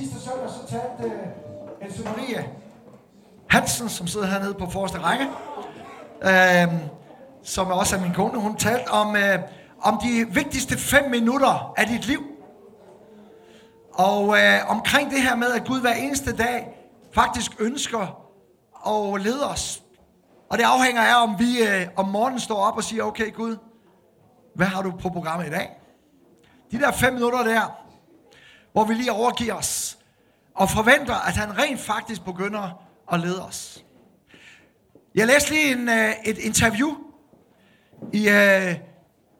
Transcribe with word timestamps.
sidste 0.00 0.20
søndag, 0.20 0.50
så 0.50 0.66
talte 0.68 1.14
uh, 1.14 1.86
Else 1.86 2.04
Marie 2.04 2.48
Hansen, 3.48 3.88
som 3.88 4.06
sidder 4.06 4.26
hernede 4.26 4.54
på 4.54 4.70
forreste 4.70 4.98
række, 4.98 5.26
uh, 6.24 6.74
som 7.42 7.66
også 7.66 7.96
er 7.96 8.00
min 8.00 8.14
kone, 8.14 8.40
hun 8.40 8.56
talte 8.56 8.88
om, 8.88 9.08
uh, 9.08 9.40
om 9.80 10.00
de 10.02 10.26
vigtigste 10.34 10.78
fem 10.78 11.10
minutter 11.10 11.74
af 11.76 11.86
dit 11.86 12.06
liv. 12.06 12.22
Og 13.92 14.22
uh, 14.28 14.70
omkring 14.70 15.10
det 15.10 15.22
her 15.22 15.36
med, 15.36 15.52
at 15.52 15.66
Gud 15.66 15.80
hver 15.80 15.92
eneste 15.92 16.36
dag 16.36 16.68
faktisk 17.12 17.50
ønsker 17.58 18.26
at 18.86 19.20
lede 19.22 19.50
os. 19.50 19.82
Og 20.50 20.58
det 20.58 20.64
afhænger 20.64 21.02
af, 21.02 21.22
om 21.22 21.38
vi 21.38 21.62
uh, 21.62 21.88
om 21.96 22.08
morgenen 22.08 22.40
står 22.40 22.56
op 22.56 22.76
og 22.76 22.84
siger, 22.84 23.04
okay 23.04 23.34
Gud, 23.34 23.56
hvad 24.54 24.66
har 24.66 24.82
du 24.82 24.90
på 24.90 25.08
programmet 25.08 25.46
i 25.46 25.50
dag? 25.50 25.70
De 26.70 26.78
der 26.78 26.90
fem 26.90 27.12
minutter 27.12 27.44
der, 27.44 27.80
hvor 28.72 28.84
vi 28.84 28.94
lige 28.94 29.12
overgiver 29.12 29.54
os 29.54 29.79
og 30.54 30.70
forventer, 30.70 31.14
at 31.14 31.36
han 31.36 31.58
rent 31.58 31.80
faktisk 31.80 32.24
begynder 32.24 32.82
at 33.12 33.20
lede 33.20 33.44
os. 33.46 33.84
Jeg 35.14 35.26
læste 35.26 35.50
lige 35.50 35.72
en, 35.72 35.88
øh, 35.88 36.12
et 36.24 36.38
interview 36.38 36.96
i 38.12 38.28
øh, 38.28 38.70
uh, 38.70 38.76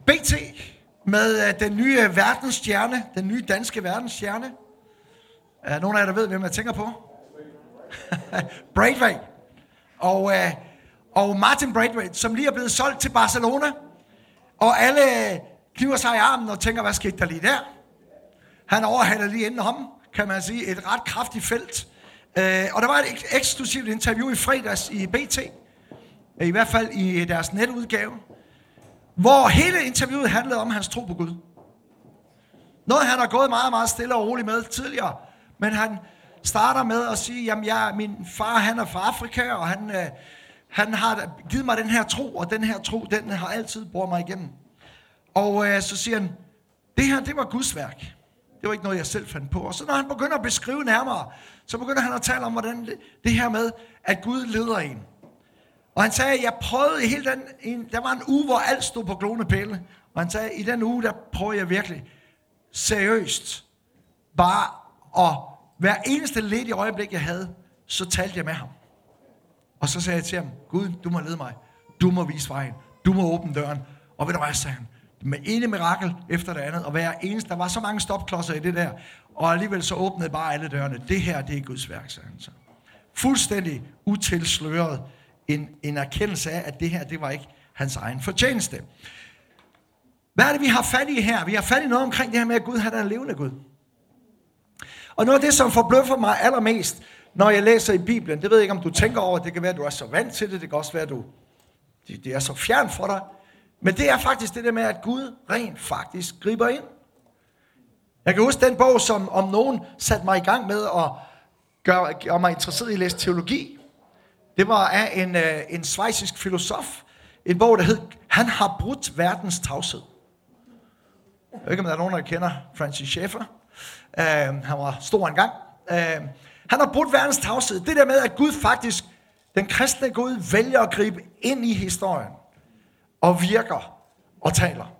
BT 0.06 0.34
med 1.04 1.48
uh, 1.48 1.60
den 1.60 1.76
nye 1.76 1.98
verdensstjerne, 2.16 3.04
den 3.14 3.28
nye 3.28 3.44
danske 3.48 3.82
verdensstjerne. 3.82 4.52
Uh, 5.70 5.82
nogle 5.82 5.98
af 5.98 6.02
jer, 6.02 6.06
der 6.06 6.20
ved, 6.20 6.28
hvem 6.28 6.42
jeg 6.42 6.52
tænker 6.52 6.72
på? 6.72 6.88
Braithwaite. 8.74 9.20
Og, 9.98 10.22
uh, 10.22 10.32
og 11.14 11.36
Martin 11.36 11.72
Braithwaite, 11.72 12.14
som 12.14 12.34
lige 12.34 12.48
er 12.48 12.52
blevet 12.52 12.70
solgt 12.70 13.00
til 13.00 13.10
Barcelona. 13.10 13.66
Og 14.58 14.80
alle 14.80 15.40
kniver 15.76 15.96
sig 15.96 16.14
i 16.14 16.18
armen 16.18 16.48
og 16.48 16.60
tænker, 16.60 16.82
hvad 16.82 16.92
skete 16.92 17.18
der 17.18 17.24
lige 17.24 17.40
der? 17.40 17.74
Han 18.66 18.84
overhaler 18.84 19.26
lige 19.26 19.46
inden 19.46 19.60
ham, 19.60 19.88
kan 20.14 20.28
man 20.28 20.42
sige, 20.42 20.66
et 20.66 20.86
ret 20.86 21.04
kraftigt 21.04 21.44
felt. 21.44 21.86
Øh, 22.38 22.64
og 22.74 22.82
der 22.82 22.88
var 22.88 22.98
et 22.98 23.24
eksklusivt 23.36 23.88
interview 23.88 24.30
i 24.30 24.34
fredags 24.34 24.90
i 24.90 25.06
BT, 25.06 25.38
øh, 26.40 26.48
i 26.48 26.50
hvert 26.50 26.68
fald 26.68 26.88
i 26.92 27.20
øh, 27.20 27.28
deres 27.28 27.52
netudgave, 27.52 28.12
hvor 29.14 29.48
hele 29.48 29.84
interviewet 29.84 30.30
handlede 30.30 30.60
om 30.60 30.70
hans 30.70 30.88
tro 30.88 31.04
på 31.04 31.14
Gud. 31.14 31.34
Noget, 32.86 33.06
han 33.06 33.18
har 33.18 33.26
gået 33.26 33.50
meget, 33.50 33.72
meget 33.72 33.90
stille 33.90 34.14
og 34.14 34.26
roligt 34.26 34.46
med 34.46 34.62
tidligere, 34.62 35.16
men 35.58 35.72
han 35.72 35.98
starter 36.42 36.82
med 36.82 37.08
at 37.08 37.18
sige, 37.18 37.44
jamen 37.44 37.64
jeg, 37.64 37.92
min 37.96 38.16
far 38.36 38.58
han 38.58 38.78
er 38.78 38.84
fra 38.84 39.00
Afrika, 39.08 39.52
og 39.52 39.68
han, 39.68 39.90
øh, 39.90 40.06
han 40.70 40.94
har 40.94 41.30
givet 41.50 41.64
mig 41.64 41.76
den 41.76 41.90
her 41.90 42.02
tro, 42.02 42.36
og 42.36 42.50
den 42.50 42.64
her 42.64 42.78
tro, 42.78 43.06
den 43.10 43.30
har 43.30 43.46
altid 43.46 43.84
brugt 43.84 44.08
mig 44.08 44.24
igennem. 44.28 44.48
Og 45.34 45.68
øh, 45.68 45.82
så 45.82 45.96
siger 45.96 46.18
han, 46.18 46.30
det 46.96 47.04
her, 47.04 47.20
det 47.20 47.36
var 47.36 47.44
Guds 47.44 47.76
værk. 47.76 48.14
Det 48.60 48.66
var 48.66 48.72
ikke 48.72 48.84
noget, 48.84 48.98
jeg 48.98 49.06
selv 49.06 49.26
fandt 49.26 49.50
på. 49.50 49.60
Og 49.60 49.74
så 49.74 49.84
når 49.84 49.94
han 49.94 50.08
begynder 50.08 50.36
at 50.36 50.42
beskrive 50.42 50.84
nærmere, 50.84 51.26
så 51.66 51.78
begynder 51.78 52.00
han 52.00 52.12
at 52.12 52.22
tale 52.22 52.44
om, 52.44 52.52
hvordan 52.52 52.86
det, 52.86 52.94
det 53.24 53.32
her 53.32 53.48
med, 53.48 53.70
at 54.04 54.22
Gud 54.22 54.46
leder 54.46 54.78
en. 54.78 55.02
Og 55.94 56.02
han 56.02 56.12
sagde, 56.12 56.42
jeg 56.42 56.52
prøvede 56.60 57.04
i 57.04 57.08
hele 57.08 57.30
den, 57.30 57.42
en, 57.60 57.88
der 57.92 58.00
var 58.00 58.12
en 58.12 58.22
uge, 58.28 58.44
hvor 58.44 58.58
alt 58.58 58.84
stod 58.84 59.04
på 59.04 59.14
glående 59.14 59.44
pæle. 59.44 59.82
Og 60.14 60.22
han 60.22 60.30
sagde, 60.30 60.54
i 60.54 60.62
den 60.62 60.82
uge, 60.82 61.02
der 61.02 61.12
prøvede 61.32 61.58
jeg 61.58 61.70
virkelig 61.70 62.04
seriøst 62.72 63.64
bare 64.36 64.66
at 65.28 65.36
hver 65.78 65.94
eneste 66.06 66.40
led 66.40 66.66
i 66.66 66.72
øjeblik, 66.72 67.12
jeg 67.12 67.22
havde, 67.22 67.54
så 67.86 68.10
talte 68.10 68.36
jeg 68.36 68.44
med 68.44 68.52
ham. 68.52 68.68
Og 69.80 69.88
så 69.88 70.00
sagde 70.00 70.16
jeg 70.16 70.24
til 70.24 70.38
ham, 70.38 70.48
Gud, 70.68 70.88
du 71.04 71.10
må 71.10 71.20
lede 71.20 71.36
mig. 71.36 71.54
Du 72.00 72.10
må 72.10 72.24
vise 72.24 72.48
vejen. 72.48 72.74
Du 73.04 73.12
må 73.12 73.32
åbne 73.32 73.54
døren. 73.54 73.78
Og 74.18 74.26
ved 74.26 74.34
du 74.34 74.40
hvad, 74.40 74.54
sagde 74.54 74.74
han, 74.74 74.88
med 75.22 75.38
ene 75.44 75.66
mirakel 75.66 76.14
efter 76.28 76.52
det 76.52 76.60
andet, 76.60 76.84
og 76.84 76.90
hver 76.90 77.12
eneste, 77.22 77.48
der 77.48 77.56
var 77.56 77.68
så 77.68 77.80
mange 77.80 78.00
stopklodser 78.00 78.54
i 78.54 78.58
det 78.58 78.74
der, 78.74 78.90
og 79.34 79.52
alligevel 79.52 79.82
så 79.82 79.94
åbnede 79.94 80.30
bare 80.30 80.54
alle 80.54 80.68
dørene. 80.68 81.02
Det 81.08 81.20
her, 81.20 81.42
det 81.42 81.56
er 81.56 81.62
Guds 81.62 81.90
værk, 81.90 82.10
sagde 82.10 82.28
han 82.28 82.40
så. 82.40 82.50
Fuldstændig 83.14 83.82
utilsløret 84.04 85.00
en, 85.48 85.68
en 85.82 85.96
erkendelse 85.96 86.50
af, 86.50 86.62
at 86.66 86.80
det 86.80 86.90
her, 86.90 87.04
det 87.04 87.20
var 87.20 87.30
ikke 87.30 87.48
hans 87.72 87.96
egen 87.96 88.20
fortjeneste. 88.20 88.82
Hvad 90.34 90.44
er 90.44 90.52
det, 90.52 90.60
vi 90.60 90.66
har 90.66 90.82
fat 90.82 91.08
i 91.08 91.20
her? 91.20 91.44
Vi 91.44 91.54
har 91.54 91.62
fat 91.62 91.82
i 91.82 91.86
noget 91.86 92.04
omkring 92.04 92.32
det 92.32 92.40
her 92.40 92.46
med, 92.46 92.56
at 92.56 92.64
Gud 92.64 92.78
han 92.78 92.94
er 92.94 93.02
en 93.02 93.08
levende 93.08 93.34
Gud. 93.34 93.50
Og 95.16 95.26
noget 95.26 95.38
af 95.38 95.44
det, 95.44 95.54
som 95.54 95.70
forbløffer 95.70 96.16
mig 96.16 96.36
allermest, 96.40 97.02
når 97.34 97.50
jeg 97.50 97.62
læser 97.62 97.92
i 97.92 97.98
Bibelen, 97.98 98.42
det 98.42 98.50
ved 98.50 98.56
jeg 98.56 98.62
ikke, 98.62 98.74
om 98.74 98.82
du 98.82 98.90
tænker 98.90 99.20
over, 99.20 99.38
det 99.38 99.52
kan 99.52 99.62
være, 99.62 99.70
at 99.70 99.76
du 99.76 99.82
er 99.82 99.90
så 99.90 100.06
vant 100.06 100.32
til 100.32 100.50
det, 100.50 100.60
det 100.60 100.68
kan 100.68 100.78
også 100.78 100.92
være, 100.92 101.02
at 101.02 101.08
du, 101.08 101.24
det, 102.08 102.24
det 102.24 102.34
er 102.34 102.38
så 102.38 102.54
fjern 102.54 102.90
for 102.90 103.06
dig, 103.06 103.20
men 103.80 103.96
det 103.96 104.10
er 104.10 104.18
faktisk 104.18 104.54
det 104.54 104.64
der 104.64 104.72
med, 104.72 104.82
at 104.82 105.02
Gud 105.02 105.36
rent 105.50 105.80
faktisk 105.80 106.34
griber 106.40 106.68
ind. 106.68 106.84
Jeg 108.24 108.34
kan 108.34 108.42
huske 108.42 108.66
den 108.66 108.76
bog, 108.76 109.00
som 109.00 109.28
om 109.28 109.48
nogen 109.48 109.80
satte 109.98 110.24
mig 110.24 110.38
i 110.38 110.44
gang 110.44 110.66
med 110.66 110.84
at 110.84 111.10
gøre, 111.84 112.14
gøre 112.24 112.40
mig 112.40 112.50
interesseret 112.50 112.90
i 112.90 112.92
at 112.92 112.98
læse 112.98 113.16
teologi. 113.16 113.78
Det 114.56 114.68
var 114.68 114.88
af 114.88 115.22
en, 115.22 115.36
øh, 115.36 115.60
en 115.68 115.84
svejsisk 115.84 116.38
filosof. 116.38 117.02
En 117.46 117.58
bog, 117.58 117.78
der 117.78 117.84
hed 117.84 117.98
Han 118.28 118.46
har 118.46 118.76
brudt 118.80 119.18
verdens 119.18 119.60
tavshed. 119.60 120.00
Jeg 121.52 121.60
ved 121.64 121.70
ikke, 121.70 121.80
om 121.80 121.84
der 121.84 121.92
er 121.92 121.98
nogen, 121.98 122.14
der 122.14 122.20
kender 122.20 122.50
Francis 122.74 123.08
Schaeffer. 123.08 123.44
Uh, 124.18 124.24
han 124.64 124.78
var 124.78 124.98
stor 125.00 125.28
engang. 125.28 125.52
Uh, 125.90 125.96
han 126.70 126.80
har 126.80 126.90
brudt 126.92 127.12
verdens 127.12 127.38
tavshed. 127.38 127.80
Det 127.80 127.96
der 127.96 128.04
med, 128.04 128.18
at 128.18 128.36
Gud 128.36 128.52
faktisk, 128.52 129.04
den 129.54 129.66
kristne 129.66 130.10
Gud, 130.10 130.52
vælger 130.52 130.80
at 130.80 130.94
gribe 130.94 131.20
ind 131.42 131.64
i 131.64 131.74
historien 131.74 132.30
og 133.20 133.42
virker 133.42 133.96
og 134.40 134.54
taler. 134.54 134.94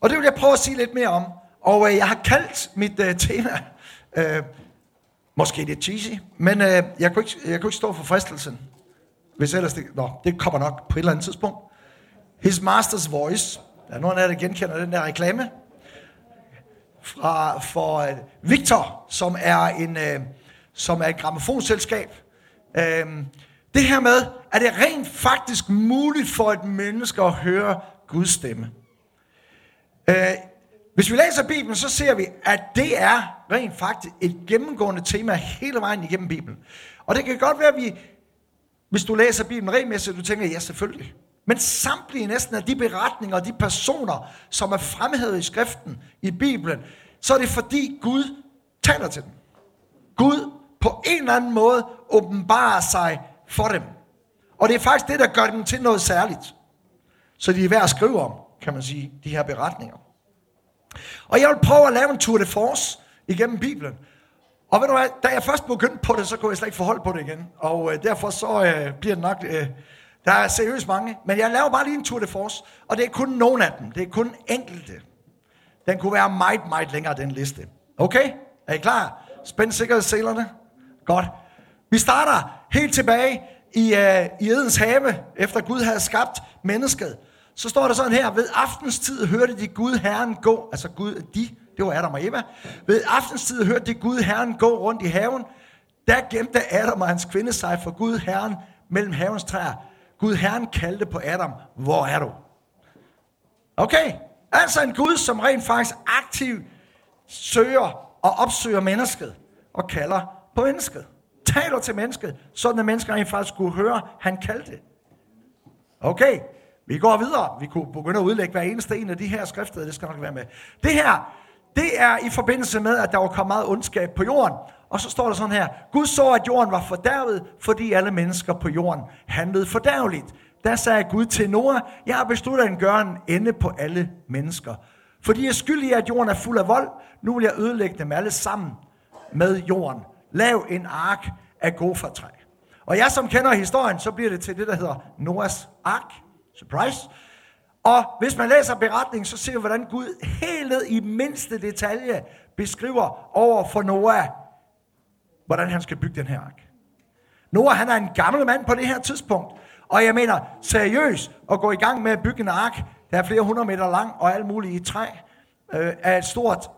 Og 0.00 0.10
det 0.10 0.18
vil 0.18 0.24
jeg 0.24 0.34
prøve 0.34 0.52
at 0.52 0.58
sige 0.58 0.76
lidt 0.76 0.94
mere 0.94 1.08
om. 1.08 1.24
Og 1.60 1.90
øh, 1.90 1.96
jeg 1.96 2.08
har 2.08 2.20
kaldt 2.24 2.70
mit 2.74 3.00
øh, 3.00 3.16
tema, 3.16 3.62
øh, 4.16 4.42
måske 5.34 5.64
lidt 5.64 5.84
cheesy, 5.84 6.10
men 6.38 6.60
øh, 6.60 6.82
jeg, 6.98 7.14
kunne 7.14 7.24
ikke, 7.24 7.50
jeg 7.50 7.60
kunne 7.60 7.68
ikke 7.68 7.76
stå 7.76 7.92
for 7.92 8.04
fristelsen, 8.04 8.58
hvis 9.38 9.54
ellers 9.54 9.74
det, 9.74 9.84
nå, 9.94 10.10
det 10.24 10.38
kommer 10.38 10.60
nok 10.60 10.88
på 10.88 10.98
et 10.98 10.98
eller 10.98 11.12
andet 11.12 11.24
tidspunkt. 11.24 11.58
His 12.42 12.58
Master's 12.58 13.10
Voice. 13.10 13.60
Der 13.88 13.94
er 13.94 13.98
nogen 13.98 14.18
af 14.18 14.22
jer, 14.22 14.28
der 14.28 14.34
genkender 14.34 14.78
den 14.78 14.92
der 14.92 15.02
reklame. 15.02 15.50
Fra, 17.02 17.60
for 17.60 17.98
øh, 17.98 18.16
Victor, 18.42 19.06
som 19.08 19.36
er 19.40 19.60
en, 19.66 19.96
øh, 19.96 20.20
som 20.72 21.00
er 21.00 21.06
et 21.06 21.16
gramofonselskab. 21.16 22.10
Øh, 22.76 23.06
det 23.74 23.84
her 23.84 24.00
med, 24.00 24.26
er 24.52 24.58
det 24.58 24.72
rent 24.78 25.08
faktisk 25.08 25.68
muligt 25.68 26.28
for 26.28 26.52
et 26.52 26.64
menneske 26.64 27.22
at 27.22 27.32
høre 27.32 27.80
Guds 28.08 28.30
stemme? 28.30 28.70
Øh, 30.08 30.34
hvis 30.94 31.10
vi 31.10 31.16
læser 31.16 31.48
Bibelen, 31.48 31.76
så 31.76 31.88
ser 31.88 32.14
vi, 32.14 32.26
at 32.44 32.60
det 32.76 33.02
er 33.02 33.44
rent 33.52 33.78
faktisk 33.78 34.14
et 34.20 34.36
gennemgående 34.46 35.02
tema 35.04 35.34
hele 35.34 35.80
vejen 35.80 36.04
igennem 36.04 36.28
Bibelen. 36.28 36.58
Og 37.06 37.14
det 37.14 37.24
kan 37.24 37.38
godt 37.38 37.58
være, 37.58 37.68
at 37.68 37.76
vi, 37.76 37.94
hvis 38.90 39.04
du 39.04 39.14
læser 39.14 39.44
Bibelen 39.44 39.74
regelmæssigt, 39.74 40.16
du 40.16 40.22
tænker, 40.22 40.46
ja 40.46 40.58
selvfølgelig. 40.58 41.14
Men 41.46 41.58
samtlige 41.58 42.26
næsten 42.26 42.56
af 42.56 42.62
de 42.62 42.76
beretninger 42.76 43.36
og 43.36 43.46
de 43.46 43.52
personer, 43.52 44.26
som 44.50 44.72
er 44.72 44.76
fremhævet 44.76 45.38
i 45.38 45.42
skriften, 45.42 45.98
i 46.22 46.30
Bibelen, 46.30 46.78
så 47.20 47.34
er 47.34 47.38
det 47.38 47.48
fordi 47.48 47.98
Gud 48.02 48.42
taler 48.82 49.08
til 49.08 49.22
dem. 49.22 49.30
Gud 50.16 50.50
på 50.80 51.02
en 51.06 51.18
eller 51.18 51.36
anden 51.36 51.54
måde 51.54 51.86
åbenbarer 52.10 52.80
sig 52.80 53.20
for 53.52 53.68
dem. 53.68 53.82
Og 54.58 54.68
det 54.68 54.74
er 54.74 54.78
faktisk 54.78 55.08
det, 55.08 55.20
der 55.20 55.26
gør 55.26 55.46
dem 55.46 55.64
til 55.64 55.82
noget 55.82 56.00
særligt. 56.00 56.54
Så 57.38 57.52
de 57.52 57.64
er 57.64 57.68
værd 57.68 57.82
at 57.82 57.90
skrive 57.90 58.20
om, 58.20 58.32
kan 58.62 58.72
man 58.72 58.82
sige, 58.82 59.12
de 59.24 59.28
her 59.28 59.42
beretninger. 59.42 59.96
Og 61.28 61.40
jeg 61.40 61.48
vil 61.48 61.68
prøve 61.68 61.86
at 61.86 61.92
lave 61.92 62.10
en 62.10 62.18
tour 62.18 62.38
de 62.38 62.46
force 62.46 62.98
igennem 63.28 63.58
Bibelen. 63.58 63.94
Og 64.70 64.80
ved 64.80 64.88
du 64.88 64.94
hvad, 64.94 65.08
da 65.22 65.28
jeg 65.28 65.42
først 65.42 65.66
begyndte 65.66 65.98
på 66.02 66.14
det, 66.18 66.26
så 66.28 66.36
kunne 66.36 66.50
jeg 66.50 66.56
slet 66.56 66.66
ikke 66.66 66.76
forholde 66.76 67.00
på 67.04 67.12
det 67.12 67.20
igen. 67.20 67.46
Og 67.58 67.92
øh, 67.92 68.02
derfor 68.02 68.30
så 68.30 68.64
øh, 68.64 68.94
bliver 69.00 69.14
det 69.14 69.22
nok... 69.22 69.36
Øh, 69.44 69.66
der 70.24 70.32
er 70.32 70.48
seriøst 70.48 70.88
mange. 70.88 71.18
Men 71.26 71.38
jeg 71.38 71.50
laver 71.50 71.70
bare 71.70 71.84
lige 71.84 71.94
en 71.94 72.04
tour 72.04 72.18
de 72.18 72.26
force. 72.26 72.64
Og 72.88 72.96
det 72.96 73.04
er 73.04 73.10
kun 73.10 73.28
nogen 73.28 73.62
af 73.62 73.72
dem. 73.78 73.92
Det 73.92 74.02
er 74.02 74.10
kun 74.10 74.34
enkelte. 74.46 74.92
Den 75.86 75.98
kunne 75.98 76.12
være 76.12 76.30
meget, 76.30 76.60
meget 76.68 76.92
længere, 76.92 77.14
den 77.14 77.30
liste. 77.30 77.66
Okay? 77.98 78.32
Er 78.68 78.74
I 78.74 78.78
klar? 78.78 79.22
Spænd 79.44 79.72
sikkerhedsselerne. 79.72 80.50
Godt. 81.04 81.26
Vi 81.90 81.98
starter 81.98 82.61
helt 82.72 82.94
tilbage 82.94 83.42
i, 83.74 83.92
uh, 83.92 84.46
i 84.46 84.50
Edens 84.50 84.76
have, 84.76 85.14
efter 85.36 85.60
Gud 85.60 85.80
havde 85.80 86.00
skabt 86.00 86.38
mennesket. 86.64 87.16
Så 87.54 87.68
står 87.68 87.86
der 87.86 87.94
sådan 87.94 88.12
her, 88.12 88.30
ved 88.30 88.48
aftenstid 88.54 89.26
hørte 89.26 89.56
de 89.56 89.68
Gud 89.68 89.94
Herren 89.94 90.34
gå, 90.34 90.68
altså 90.72 90.88
Gud, 90.88 91.14
de, 91.34 91.48
det 91.76 91.86
var 91.86 91.92
Adam 91.92 92.12
og 92.12 92.24
Eva. 92.24 92.42
Ved 92.86 93.02
aftenstid 93.06 93.64
hørte 93.64 93.84
de 93.84 93.94
Gud 93.94 94.18
Herren 94.18 94.54
gå 94.58 94.78
rundt 94.78 95.02
i 95.02 95.06
haven. 95.06 95.44
Der 96.08 96.20
gemte 96.30 96.72
Adam 96.72 97.00
og 97.00 97.08
hans 97.08 97.24
kvinde 97.24 97.52
sig 97.52 97.80
for 97.84 97.90
Gud 97.90 98.18
Herren 98.18 98.54
mellem 98.90 99.12
havens 99.12 99.44
træer. 99.44 99.72
Gud 100.18 100.34
Herren 100.34 100.66
kaldte 100.66 101.06
på 101.06 101.20
Adam, 101.24 101.52
hvor 101.76 102.06
er 102.06 102.18
du? 102.18 102.30
Okay, 103.76 104.12
altså 104.52 104.82
en 104.82 104.94
Gud, 104.94 105.16
som 105.16 105.40
rent 105.40 105.64
faktisk 105.64 105.94
aktivt 106.06 106.62
søger 107.26 108.08
og 108.22 108.30
opsøger 108.30 108.80
mennesket 108.80 109.34
og 109.74 109.88
kalder 109.88 110.20
på 110.54 110.64
mennesket 110.64 111.06
taler 111.54 111.78
til 111.78 111.94
mennesket, 111.94 112.36
sådan 112.54 112.78
at 112.78 112.84
mennesker 112.84 113.14
rent 113.14 113.28
faktisk 113.28 113.54
skulle 113.54 113.72
høre, 113.72 114.00
han 114.20 114.36
kaldte. 114.36 114.78
Okay, 116.00 116.38
vi 116.86 116.98
går 116.98 117.16
videre. 117.16 117.56
Vi 117.60 117.66
kunne 117.66 117.92
begynde 117.92 118.20
at 118.20 118.24
udlægge 118.24 118.52
hver 118.52 118.60
eneste 118.60 118.98
en 118.98 119.10
af 119.10 119.16
de 119.16 119.26
her 119.26 119.44
skrifter, 119.44 119.84
det 119.84 119.94
skal 119.94 120.08
nok 120.08 120.20
være 120.20 120.32
med. 120.32 120.42
Det 120.82 120.90
her, 120.90 121.34
det 121.76 122.00
er 122.00 122.18
i 122.26 122.30
forbindelse 122.30 122.80
med, 122.80 122.96
at 122.98 123.12
der 123.12 123.18
var 123.18 123.28
kommet 123.28 123.48
meget 123.48 123.66
ondskab 123.66 124.14
på 124.14 124.24
jorden, 124.24 124.56
Og 124.90 125.00
så 125.00 125.10
står 125.10 125.26
der 125.26 125.34
sådan 125.34 125.52
her, 125.52 125.68
Gud 125.92 126.06
så, 126.06 126.30
at 126.30 126.46
jorden 126.46 126.72
var 126.72 126.84
fordærvet, 126.88 127.42
fordi 127.60 127.92
alle 127.92 128.10
mennesker 128.10 128.52
på 128.52 128.68
jorden 128.68 129.02
handlede 129.26 129.66
fordærveligt. 129.66 130.34
Der 130.64 130.76
sagde 130.76 131.04
Gud 131.04 131.26
til 131.26 131.50
Noah, 131.50 131.80
jeg 132.06 132.16
har 132.16 132.24
besluttet 132.24 132.64
at 132.64 132.78
gøre 132.78 133.00
en 133.00 133.16
ende 133.28 133.52
på 133.52 133.72
alle 133.78 134.10
mennesker. 134.28 134.74
Fordi 135.24 135.42
jeg 135.42 135.48
er 135.48 135.52
skyldig 135.52 135.96
at 135.96 136.08
jorden 136.08 136.28
er 136.28 136.34
fuld 136.34 136.58
af 136.58 136.68
vold, 136.68 136.88
nu 137.22 137.34
vil 137.34 137.42
jeg 137.42 137.52
ødelægge 137.58 137.98
dem 137.98 138.12
alle 138.12 138.30
sammen 138.30 138.70
med 139.32 139.62
jorden. 139.62 140.02
Lav 140.32 140.66
en 140.68 140.86
ark 140.86 141.28
af 141.62 141.76
gofertræ. 141.76 142.28
Og 142.86 142.98
jeg 142.98 143.10
som 143.10 143.28
kender 143.28 143.54
historien, 143.54 143.98
så 143.98 144.12
bliver 144.12 144.30
det 144.30 144.40
til 144.40 144.56
det, 144.56 144.66
der 144.66 144.76
hedder 144.76 145.04
Noahs 145.18 145.68
ark. 145.84 146.12
Surprise. 146.58 147.08
Og 147.84 148.04
hvis 148.20 148.36
man 148.36 148.48
læser 148.48 148.74
beretningen, 148.74 149.24
så 149.24 149.36
ser 149.36 149.52
vi, 149.52 149.60
hvordan 149.60 149.84
Gud 149.84 150.24
helt 150.24 150.68
ned 150.68 150.82
i 150.86 151.00
mindste 151.00 151.58
detalje 151.58 152.22
beskriver 152.56 153.36
over 153.36 153.68
for 153.68 153.82
Noah, 153.82 154.28
hvordan 155.46 155.70
han 155.70 155.82
skal 155.82 155.96
bygge 155.96 156.14
den 156.14 156.26
her 156.26 156.40
ark. 156.40 156.68
Noah, 157.50 157.76
han 157.76 157.88
er 157.88 157.94
en 157.94 158.08
gammel 158.14 158.46
mand 158.46 158.64
på 158.64 158.74
det 158.74 158.86
her 158.86 159.00
tidspunkt. 159.00 159.60
Og 159.88 160.04
jeg 160.04 160.14
mener, 160.14 160.40
seriøst 160.62 161.30
at 161.52 161.60
gå 161.60 161.70
i 161.70 161.76
gang 161.76 162.02
med 162.02 162.12
at 162.12 162.22
bygge 162.22 162.40
en 162.40 162.48
ark, 162.48 162.82
der 163.10 163.18
er 163.18 163.22
flere 163.22 163.42
hundrede 163.42 163.66
meter 163.66 163.90
lang 163.90 164.12
og 164.18 164.34
alt 164.34 164.46
muligt 164.46 164.74
i 164.74 164.92
træ, 164.92 165.06
øh, 165.72 165.92
er 166.02 166.18
et 166.18 166.24
stort 166.24 166.70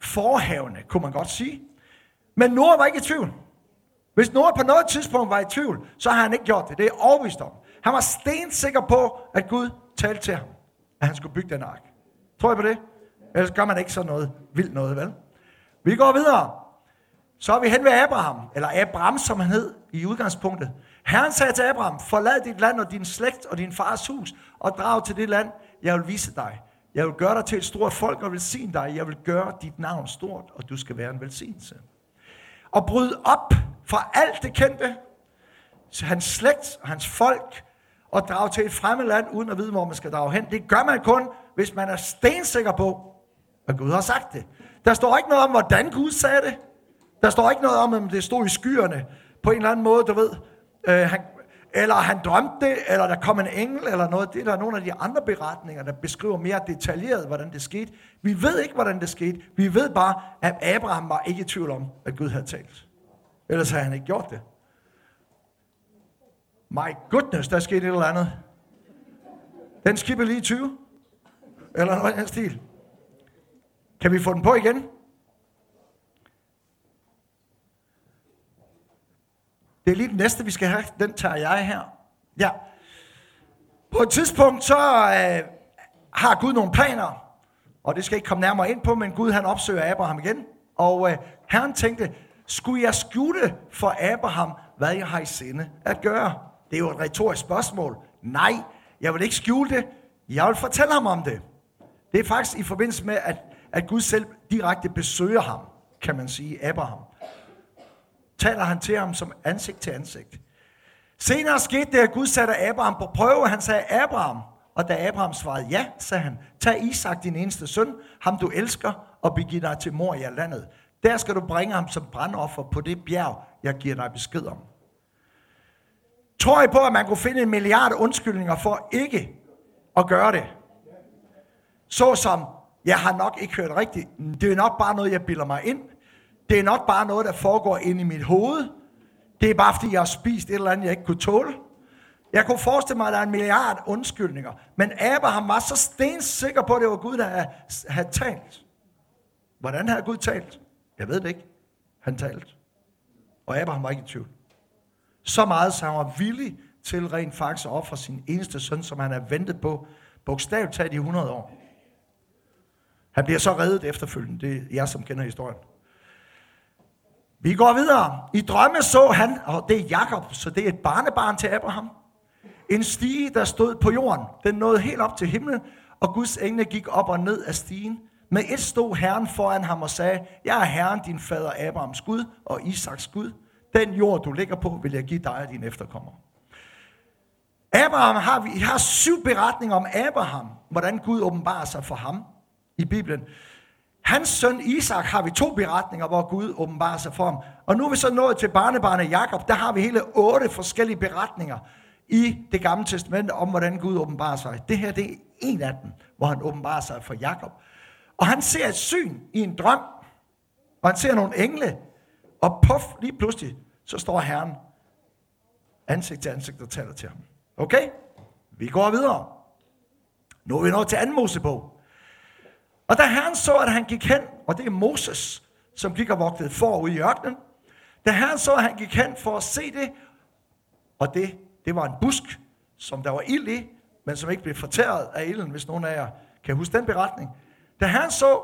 forhavne, 0.00 0.78
kunne 0.88 1.00
man 1.00 1.12
godt 1.12 1.30
sige. 1.30 1.62
Men 2.36 2.50
Noah 2.50 2.78
var 2.78 2.86
ikke 2.86 2.98
i 2.98 3.00
tvivl. 3.00 3.32
Hvis 4.14 4.32
Noah 4.32 4.52
på 4.56 4.62
noget 4.62 4.86
tidspunkt 4.88 5.30
var 5.30 5.40
i 5.40 5.44
tvivl, 5.50 5.86
så 5.98 6.10
har 6.10 6.22
han 6.22 6.32
ikke 6.32 6.44
gjort 6.44 6.68
det. 6.68 6.78
Det 6.78 6.86
er 6.86 6.90
overbevist 7.00 7.40
om. 7.40 7.52
Han 7.82 7.92
var 7.92 8.00
stensikker 8.00 8.80
på, 8.80 9.18
at 9.34 9.48
Gud 9.48 9.70
talte 9.96 10.22
til 10.22 10.34
ham, 10.34 10.48
at 11.00 11.06
han 11.06 11.16
skulle 11.16 11.34
bygge 11.34 11.54
den 11.54 11.62
ark. 11.62 11.82
Tror 12.40 12.52
I 12.52 12.56
på 12.56 12.62
det? 12.62 12.78
Ellers 13.34 13.50
gør 13.50 13.64
man 13.64 13.78
ikke 13.78 13.92
sådan 13.92 14.06
noget 14.06 14.32
vildt 14.54 14.74
noget, 14.74 14.96
vel? 14.96 15.12
Vi 15.84 15.96
går 15.96 16.12
videre. 16.12 16.50
Så 17.38 17.52
er 17.52 17.60
vi 17.60 17.68
hen 17.68 17.84
ved 17.84 17.92
Abraham, 17.92 18.36
eller 18.54 18.68
Abraham, 18.74 19.18
som 19.18 19.40
han 19.40 19.50
hed 19.50 19.74
i 19.92 20.06
udgangspunktet. 20.06 20.70
Herren 21.06 21.32
sagde 21.32 21.52
til 21.52 21.62
Abraham, 21.62 22.00
forlad 22.00 22.40
dit 22.44 22.60
land 22.60 22.80
og 22.80 22.90
din 22.90 23.04
slægt 23.04 23.46
og 23.46 23.58
din 23.58 23.72
fars 23.72 24.06
hus, 24.06 24.34
og 24.58 24.70
drag 24.70 25.04
til 25.04 25.16
det 25.16 25.28
land, 25.28 25.50
jeg 25.82 25.98
vil 25.98 26.06
vise 26.06 26.34
dig. 26.34 26.60
Jeg 26.94 27.06
vil 27.06 27.14
gøre 27.14 27.34
dig 27.34 27.44
til 27.44 27.58
et 27.58 27.64
stort 27.64 27.92
folk 27.92 28.22
og 28.22 28.32
velsigne 28.32 28.72
dig. 28.72 28.92
Jeg 28.96 29.06
vil 29.06 29.16
gøre 29.24 29.52
dit 29.62 29.78
navn 29.78 30.06
stort, 30.06 30.44
og 30.54 30.68
du 30.68 30.76
skal 30.76 30.96
være 30.96 31.10
en 31.10 31.20
velsignelse. 31.20 31.74
Og 32.70 32.86
bryd 32.86 33.12
op 33.24 33.54
fra 33.84 34.10
alt 34.14 34.42
det 34.42 34.54
kendte, 34.54 34.96
hans 36.00 36.24
slægt 36.24 36.78
og 36.82 36.88
hans 36.88 37.06
folk, 37.06 37.64
og 38.12 38.28
drage 38.28 38.50
til 38.50 38.66
et 38.66 38.72
fremmed 38.72 39.04
land, 39.04 39.26
uden 39.32 39.50
at 39.50 39.58
vide, 39.58 39.70
hvor 39.70 39.84
man 39.84 39.94
skal 39.94 40.12
drage 40.12 40.32
hen. 40.32 40.44
Det 40.50 40.68
gør 40.68 40.84
man 40.84 41.00
kun, 41.04 41.28
hvis 41.54 41.74
man 41.74 41.88
er 41.88 41.96
stensikker 41.96 42.72
på, 42.72 43.00
at 43.68 43.78
Gud 43.78 43.90
har 43.90 44.00
sagt 44.00 44.32
det. 44.32 44.46
Der 44.84 44.94
står 44.94 45.16
ikke 45.16 45.28
noget 45.28 45.44
om, 45.44 45.50
hvordan 45.50 45.90
Gud 45.90 46.10
sagde 46.10 46.40
det. 46.44 46.54
Der 47.22 47.30
står 47.30 47.50
ikke 47.50 47.62
noget 47.62 47.78
om, 47.78 47.92
om 47.94 48.08
det 48.08 48.24
stod 48.24 48.46
i 48.46 48.48
skyerne 48.48 49.04
på 49.42 49.50
en 49.50 49.56
eller 49.56 49.70
anden 49.70 49.84
måde, 49.84 50.04
du 50.04 50.12
ved. 50.12 50.30
Øh, 50.88 51.10
han, 51.10 51.20
eller 51.74 51.94
han 51.94 52.18
drømte 52.24 52.66
det, 52.66 52.76
eller 52.88 53.06
der 53.06 53.16
kom 53.20 53.40
en 53.40 53.46
engel, 53.46 53.86
eller 53.88 54.08
noget. 54.08 54.32
Det 54.32 54.40
er 54.40 54.44
der 54.44 54.56
nogle 54.56 54.76
af 54.76 54.84
de 54.84 54.92
andre 54.92 55.22
beretninger, 55.26 55.82
der 55.82 55.92
beskriver 55.92 56.38
mere 56.38 56.60
detaljeret, 56.66 57.26
hvordan 57.26 57.52
det 57.52 57.62
skete. 57.62 57.92
Vi 58.22 58.42
ved 58.42 58.58
ikke, 58.58 58.74
hvordan 58.74 59.00
det 59.00 59.08
skete. 59.08 59.40
Vi 59.56 59.74
ved 59.74 59.90
bare, 59.90 60.14
at 60.42 60.54
Abraham 60.62 61.08
var 61.08 61.22
ikke 61.26 61.40
i 61.40 61.44
tvivl 61.44 61.70
om, 61.70 61.86
at 62.06 62.16
Gud 62.16 62.28
havde 62.28 62.46
talt. 62.46 62.86
Ellers 63.48 63.70
havde 63.70 63.84
han 63.84 63.92
ikke 63.92 64.06
gjort 64.06 64.30
det. 64.30 64.40
My 66.68 66.94
goodness, 67.10 67.48
der 67.48 67.60
skete 67.60 67.86
et 67.86 67.92
eller 67.92 68.04
andet. 68.04 68.32
Den 69.86 69.96
skipper 69.96 70.24
lige 70.24 70.40
20. 70.40 70.78
Eller 71.74 71.96
noget 71.96 72.12
af 72.12 72.28
stil. 72.28 72.60
Kan 74.00 74.12
vi 74.12 74.18
få 74.18 74.34
den 74.34 74.42
på 74.42 74.54
igen? 74.54 74.88
Det 79.84 79.92
er 79.92 79.96
lige 79.96 80.08
den 80.08 80.16
næste, 80.16 80.44
vi 80.44 80.50
skal 80.50 80.68
have. 80.68 80.84
Den 81.00 81.12
tager 81.12 81.36
jeg 81.36 81.66
her. 81.66 81.80
Ja. 82.38 82.50
På 83.90 83.98
et 83.98 84.10
tidspunkt, 84.10 84.64
så 84.64 84.76
øh, 84.76 85.48
har 86.12 86.40
Gud 86.40 86.52
nogle 86.52 86.72
planer. 86.72 87.32
Og 87.84 87.96
det 87.96 88.04
skal 88.04 88.14
jeg 88.14 88.18
ikke 88.18 88.28
komme 88.28 88.40
nærmere 88.40 88.70
ind 88.70 88.80
på, 88.80 88.94
men 88.94 89.12
Gud 89.12 89.30
han 89.30 89.44
opsøger 89.44 89.90
Abraham 89.92 90.18
igen. 90.18 90.46
Og 90.76 91.10
øh, 91.10 91.18
Herren 91.50 91.72
tænkte, 91.72 92.14
skulle 92.52 92.82
jeg 92.82 92.94
skjule 92.94 93.54
for 93.70 93.96
Abraham, 94.12 94.52
hvad 94.78 94.94
jeg 94.94 95.06
har 95.06 95.20
i 95.20 95.26
sinde 95.26 95.70
at 95.84 96.00
gøre? 96.00 96.38
Det 96.70 96.76
er 96.76 96.78
jo 96.78 96.90
et 96.90 96.98
retorisk 96.98 97.40
spørgsmål. 97.40 97.96
Nej, 98.22 98.52
jeg 99.00 99.14
vil 99.14 99.22
ikke 99.22 99.34
skjule 99.34 99.70
det. 99.70 99.86
Jeg 100.28 100.46
vil 100.46 100.56
fortælle 100.56 100.92
ham 100.92 101.06
om 101.06 101.22
det. 101.22 101.40
Det 102.12 102.20
er 102.20 102.24
faktisk 102.24 102.58
i 102.58 102.62
forbindelse 102.62 103.04
med, 103.04 103.18
at, 103.24 103.36
at 103.72 103.86
Gud 103.86 104.00
selv 104.00 104.26
direkte 104.50 104.88
besøger 104.88 105.40
ham, 105.40 105.60
kan 106.02 106.16
man 106.16 106.28
sige, 106.28 106.64
Abraham. 106.64 106.98
Taler 108.38 108.64
han 108.64 108.80
til 108.80 108.98
ham 108.98 109.14
som 109.14 109.32
ansigt 109.44 109.80
til 109.80 109.90
ansigt. 109.90 110.40
Senere 111.18 111.60
skete 111.60 111.92
det, 111.92 111.98
at 111.98 112.12
Gud 112.12 112.26
satte 112.26 112.68
Abraham 112.68 112.94
på 112.98 113.10
prøve. 113.14 113.48
Han 113.48 113.60
sagde, 113.60 113.84
Abraham, 113.90 114.38
og 114.74 114.88
da 114.88 115.08
Abraham 115.08 115.32
svarede 115.32 115.66
ja, 115.70 115.86
sagde 115.98 116.24
han, 116.24 116.38
tag 116.60 116.84
Isak, 116.84 117.22
din 117.22 117.36
eneste 117.36 117.66
søn, 117.66 117.94
ham 118.20 118.38
du 118.38 118.48
elsker, 118.48 118.92
og 119.22 119.34
begiv 119.34 119.60
dig 119.60 119.78
til 119.78 119.92
mor 119.92 120.14
i 120.14 120.22
landet. 120.36 120.66
Der 121.02 121.16
skal 121.16 121.34
du 121.34 121.40
bringe 121.40 121.74
ham 121.74 121.88
som 121.88 122.06
brandoffer 122.12 122.62
på 122.62 122.80
det 122.80 123.04
bjerg, 123.04 123.42
jeg 123.62 123.74
giver 123.74 123.94
dig 123.94 124.10
besked 124.12 124.46
om. 124.46 124.58
Tror 126.40 126.62
I 126.62 126.66
på, 126.66 126.78
at 126.78 126.92
man 126.92 127.06
kunne 127.06 127.16
finde 127.16 127.42
en 127.42 127.50
milliard 127.50 127.92
undskyldninger 127.92 128.56
for 128.56 128.88
ikke 128.92 129.36
at 129.96 130.06
gøre 130.06 130.32
det? 130.32 130.44
Så 131.88 132.14
som, 132.14 132.44
jeg 132.84 132.98
har 132.98 133.16
nok 133.16 133.38
ikke 133.40 133.56
hørt 133.56 133.76
rigtigt. 133.76 134.08
Det 134.40 134.52
er 134.52 134.56
nok 134.56 134.78
bare 134.78 134.94
noget, 134.94 135.12
jeg 135.12 135.22
bilder 135.22 135.44
mig 135.44 135.64
ind. 135.64 135.80
Det 136.50 136.58
er 136.58 136.62
nok 136.62 136.86
bare 136.86 137.06
noget, 137.06 137.26
der 137.26 137.32
foregår 137.32 137.76
inde 137.76 138.00
i 138.00 138.04
mit 138.04 138.22
hoved. 138.22 138.68
Det 139.40 139.50
er 139.50 139.54
bare, 139.54 139.74
fordi 139.80 139.92
jeg 139.92 140.00
har 140.00 140.06
spist 140.06 140.48
et 140.48 140.54
eller 140.54 140.70
andet, 140.70 140.84
jeg 140.84 140.90
ikke 140.90 141.04
kunne 141.04 141.18
tåle. 141.18 141.54
Jeg 142.32 142.46
kunne 142.46 142.58
forestille 142.58 142.96
mig, 142.96 143.06
at 143.06 143.12
der 143.12 143.18
er 143.18 143.22
en 143.22 143.30
milliard 143.30 143.82
undskyldninger. 143.86 144.52
Men 144.76 144.92
Abraham 144.98 145.48
var 145.48 145.58
så 145.58 145.76
stensikker 145.76 146.62
på, 146.62 146.74
at 146.74 146.82
det 146.82 146.90
var 146.90 146.96
Gud, 146.96 147.16
der 147.16 147.44
havde 147.88 148.08
talt. 148.10 148.64
Hvordan 149.60 149.88
havde 149.88 150.02
Gud 150.02 150.16
talt? 150.16 150.60
Jeg 151.02 151.08
ved 151.08 151.20
det 151.20 151.28
ikke. 151.28 151.46
Han 152.00 152.16
talte. 152.16 152.46
Og 153.46 153.60
Abraham 153.60 153.82
var 153.82 153.90
ikke 153.90 154.02
i 154.02 154.06
tvivl. 154.06 154.28
Så 155.22 155.44
meget, 155.44 155.72
så 155.72 155.84
han 155.84 155.94
var 155.94 156.14
villig 156.18 156.58
til 156.82 157.08
rent 157.08 157.34
faktisk 157.34 157.66
at 157.66 157.72
ofre 157.72 157.96
sin 157.96 158.24
eneste 158.26 158.60
søn, 158.60 158.82
som 158.82 158.98
han 158.98 159.10
har 159.10 159.20
ventet 159.20 159.60
på, 159.60 159.86
bogstaveligt 160.24 160.74
talt 160.74 160.92
i 160.92 160.96
100 160.96 161.30
år. 161.30 161.58
Han 163.12 163.24
bliver 163.24 163.38
så 163.38 163.58
reddet 163.58 163.84
efterfølgende. 163.84 164.46
Det 164.46 164.56
er 164.56 164.62
jeg, 164.72 164.88
som 164.88 165.02
kender 165.02 165.24
historien. 165.24 165.58
Vi 167.40 167.54
går 167.54 167.72
videre. 167.72 168.28
I 168.34 168.40
drømme 168.40 168.82
så 168.82 169.08
han, 169.08 169.38
og 169.44 169.64
det 169.68 169.80
er 169.80 169.84
Jakob, 169.84 170.34
så 170.34 170.50
det 170.50 170.64
er 170.64 170.68
et 170.68 170.78
barnebarn 170.78 171.36
til 171.36 171.48
Abraham. 171.48 171.90
En 172.70 172.84
stige, 172.84 173.30
der 173.30 173.44
stod 173.44 173.74
på 173.74 173.90
jorden. 173.90 174.26
Den 174.44 174.54
nåede 174.54 174.80
helt 174.80 175.00
op 175.00 175.16
til 175.16 175.26
himlen, 175.26 175.60
og 176.00 176.14
Guds 176.14 176.36
engle 176.36 176.64
gik 176.64 176.88
op 176.88 177.08
og 177.08 177.20
ned 177.20 177.44
af 177.44 177.54
stigen. 177.54 178.00
Med 178.32 178.42
et 178.48 178.60
stod 178.60 178.96
Herren 178.96 179.26
foran 179.26 179.64
ham 179.64 179.82
og 179.82 179.90
sagde, 179.90 180.20
jeg 180.44 180.60
er 180.60 180.64
Herren, 180.64 181.00
din 181.06 181.18
fader 181.18 181.52
Abrahams 181.68 182.00
Gud 182.00 182.24
og 182.44 182.66
Isaks 182.66 183.06
Gud. 183.06 183.32
Den 183.76 183.92
jord, 183.92 184.22
du 184.22 184.32
ligger 184.32 184.56
på, 184.56 184.80
vil 184.82 184.92
jeg 184.92 185.04
give 185.04 185.20
dig 185.20 185.34
og 185.34 185.48
dine 185.50 185.66
efterkommere. 185.66 186.14
Abraham 187.72 188.16
har, 188.16 188.40
vi 188.40 188.58
har 188.58 188.78
syv 188.78 189.24
beretninger 189.24 189.76
om 189.76 189.86
Abraham, 189.94 190.48
hvordan 190.70 190.98
Gud 190.98 191.20
åbenbarer 191.20 191.64
sig 191.64 191.84
for 191.84 191.94
ham 191.94 192.24
i 192.78 192.84
Bibelen. 192.84 193.20
Hans 194.04 194.28
søn 194.28 194.60
Isak 194.60 195.04
har 195.04 195.22
vi 195.22 195.30
to 195.30 195.54
beretninger, 195.54 196.08
hvor 196.08 196.28
Gud 196.28 196.54
åbenbarer 196.56 196.98
sig 196.98 197.14
for 197.14 197.24
ham. 197.24 197.36
Og 197.66 197.76
nu 197.76 197.86
er 197.86 197.90
vi 197.90 197.96
så 197.96 198.14
nået 198.14 198.36
til 198.36 198.48
barnebarnet 198.48 199.10
Jakob. 199.10 199.48
Der 199.48 199.54
har 199.54 199.72
vi 199.72 199.80
hele 199.80 200.02
otte 200.14 200.48
forskellige 200.48 200.96
beretninger 200.96 201.58
i 202.08 202.38
det 202.52 202.62
gamle 202.62 202.84
testamente 202.84 203.30
om, 203.30 203.48
hvordan 203.48 203.78
Gud 203.78 203.98
åbenbarer 203.98 204.36
sig. 204.36 204.60
Det 204.68 204.78
her 204.78 204.92
det 204.92 205.10
er 205.10 205.16
en 205.38 205.62
af 205.62 205.72
dem, 205.82 205.92
hvor 206.18 206.26
han 206.26 206.42
åbenbarer 206.42 206.80
sig 206.80 207.02
for 207.02 207.14
Jakob. 207.14 207.52
Og 208.16 208.26
han 208.26 208.42
ser 208.42 208.68
et 208.68 208.74
syn 208.74 209.20
i 209.32 209.40
en 209.40 209.56
drøm, 209.56 209.80
og 210.82 210.88
han 210.88 210.96
ser 210.96 211.14
nogle 211.14 211.44
engle, 211.44 211.78
og 212.42 212.64
puff, 212.68 212.84
lige 213.00 213.12
pludselig, 213.12 213.56
så 213.84 213.98
står 213.98 214.20
Herren 214.20 214.52
ansigt 215.88 216.22
til 216.22 216.28
ansigt 216.28 216.62
og 216.62 216.70
taler 216.70 216.92
til 216.92 217.08
ham. 217.08 217.18
Okay? 217.56 217.88
Vi 218.50 218.68
går 218.68 218.90
videre. 218.90 219.26
Nu 220.44 220.58
er 220.58 220.62
vi 220.62 220.70
nået 220.70 220.88
til 220.88 220.96
anden 220.96 221.14
Mosebog. 221.14 221.80
Og 222.88 222.98
da 222.98 223.06
Herren 223.06 223.36
så, 223.36 223.56
at 223.56 223.72
han 223.72 223.84
gik 223.84 224.04
hen, 224.04 224.20
og 224.46 224.58
det 224.58 224.66
er 224.66 224.70
Moses, 224.70 225.42
som 225.76 225.94
gik 225.94 226.10
og 226.10 226.18
vogtede 226.18 226.50
forud 226.50 226.90
i 226.90 226.98
ørkenen, 226.98 227.36
da 228.06 228.10
Herren 228.10 228.38
så, 228.38 228.52
at 228.54 228.62
han 228.62 228.76
gik 228.76 228.94
hen 228.94 229.16
for 229.16 229.36
at 229.36 229.42
se 229.42 229.72
det, 229.72 229.92
og 230.98 231.14
det, 231.14 231.38
det 231.64 231.74
var 231.74 231.84
en 231.84 231.92
busk, 232.00 232.22
som 232.76 233.02
der 233.02 233.10
var 233.10 233.20
ild 233.20 233.48
i, 233.48 233.70
men 234.04 234.16
som 234.16 234.30
ikke 234.30 234.42
blev 234.42 234.54
fortæret 234.54 235.08
af 235.14 235.26
ilden, 235.26 235.50
hvis 235.50 235.66
nogen 235.66 235.84
af 235.84 235.96
jer 235.96 236.08
kan 236.44 236.56
huske 236.56 236.78
den 236.78 236.86
beretning. 236.86 237.30
Da 237.82 237.86
Herren 237.86 238.10
så, 238.10 238.42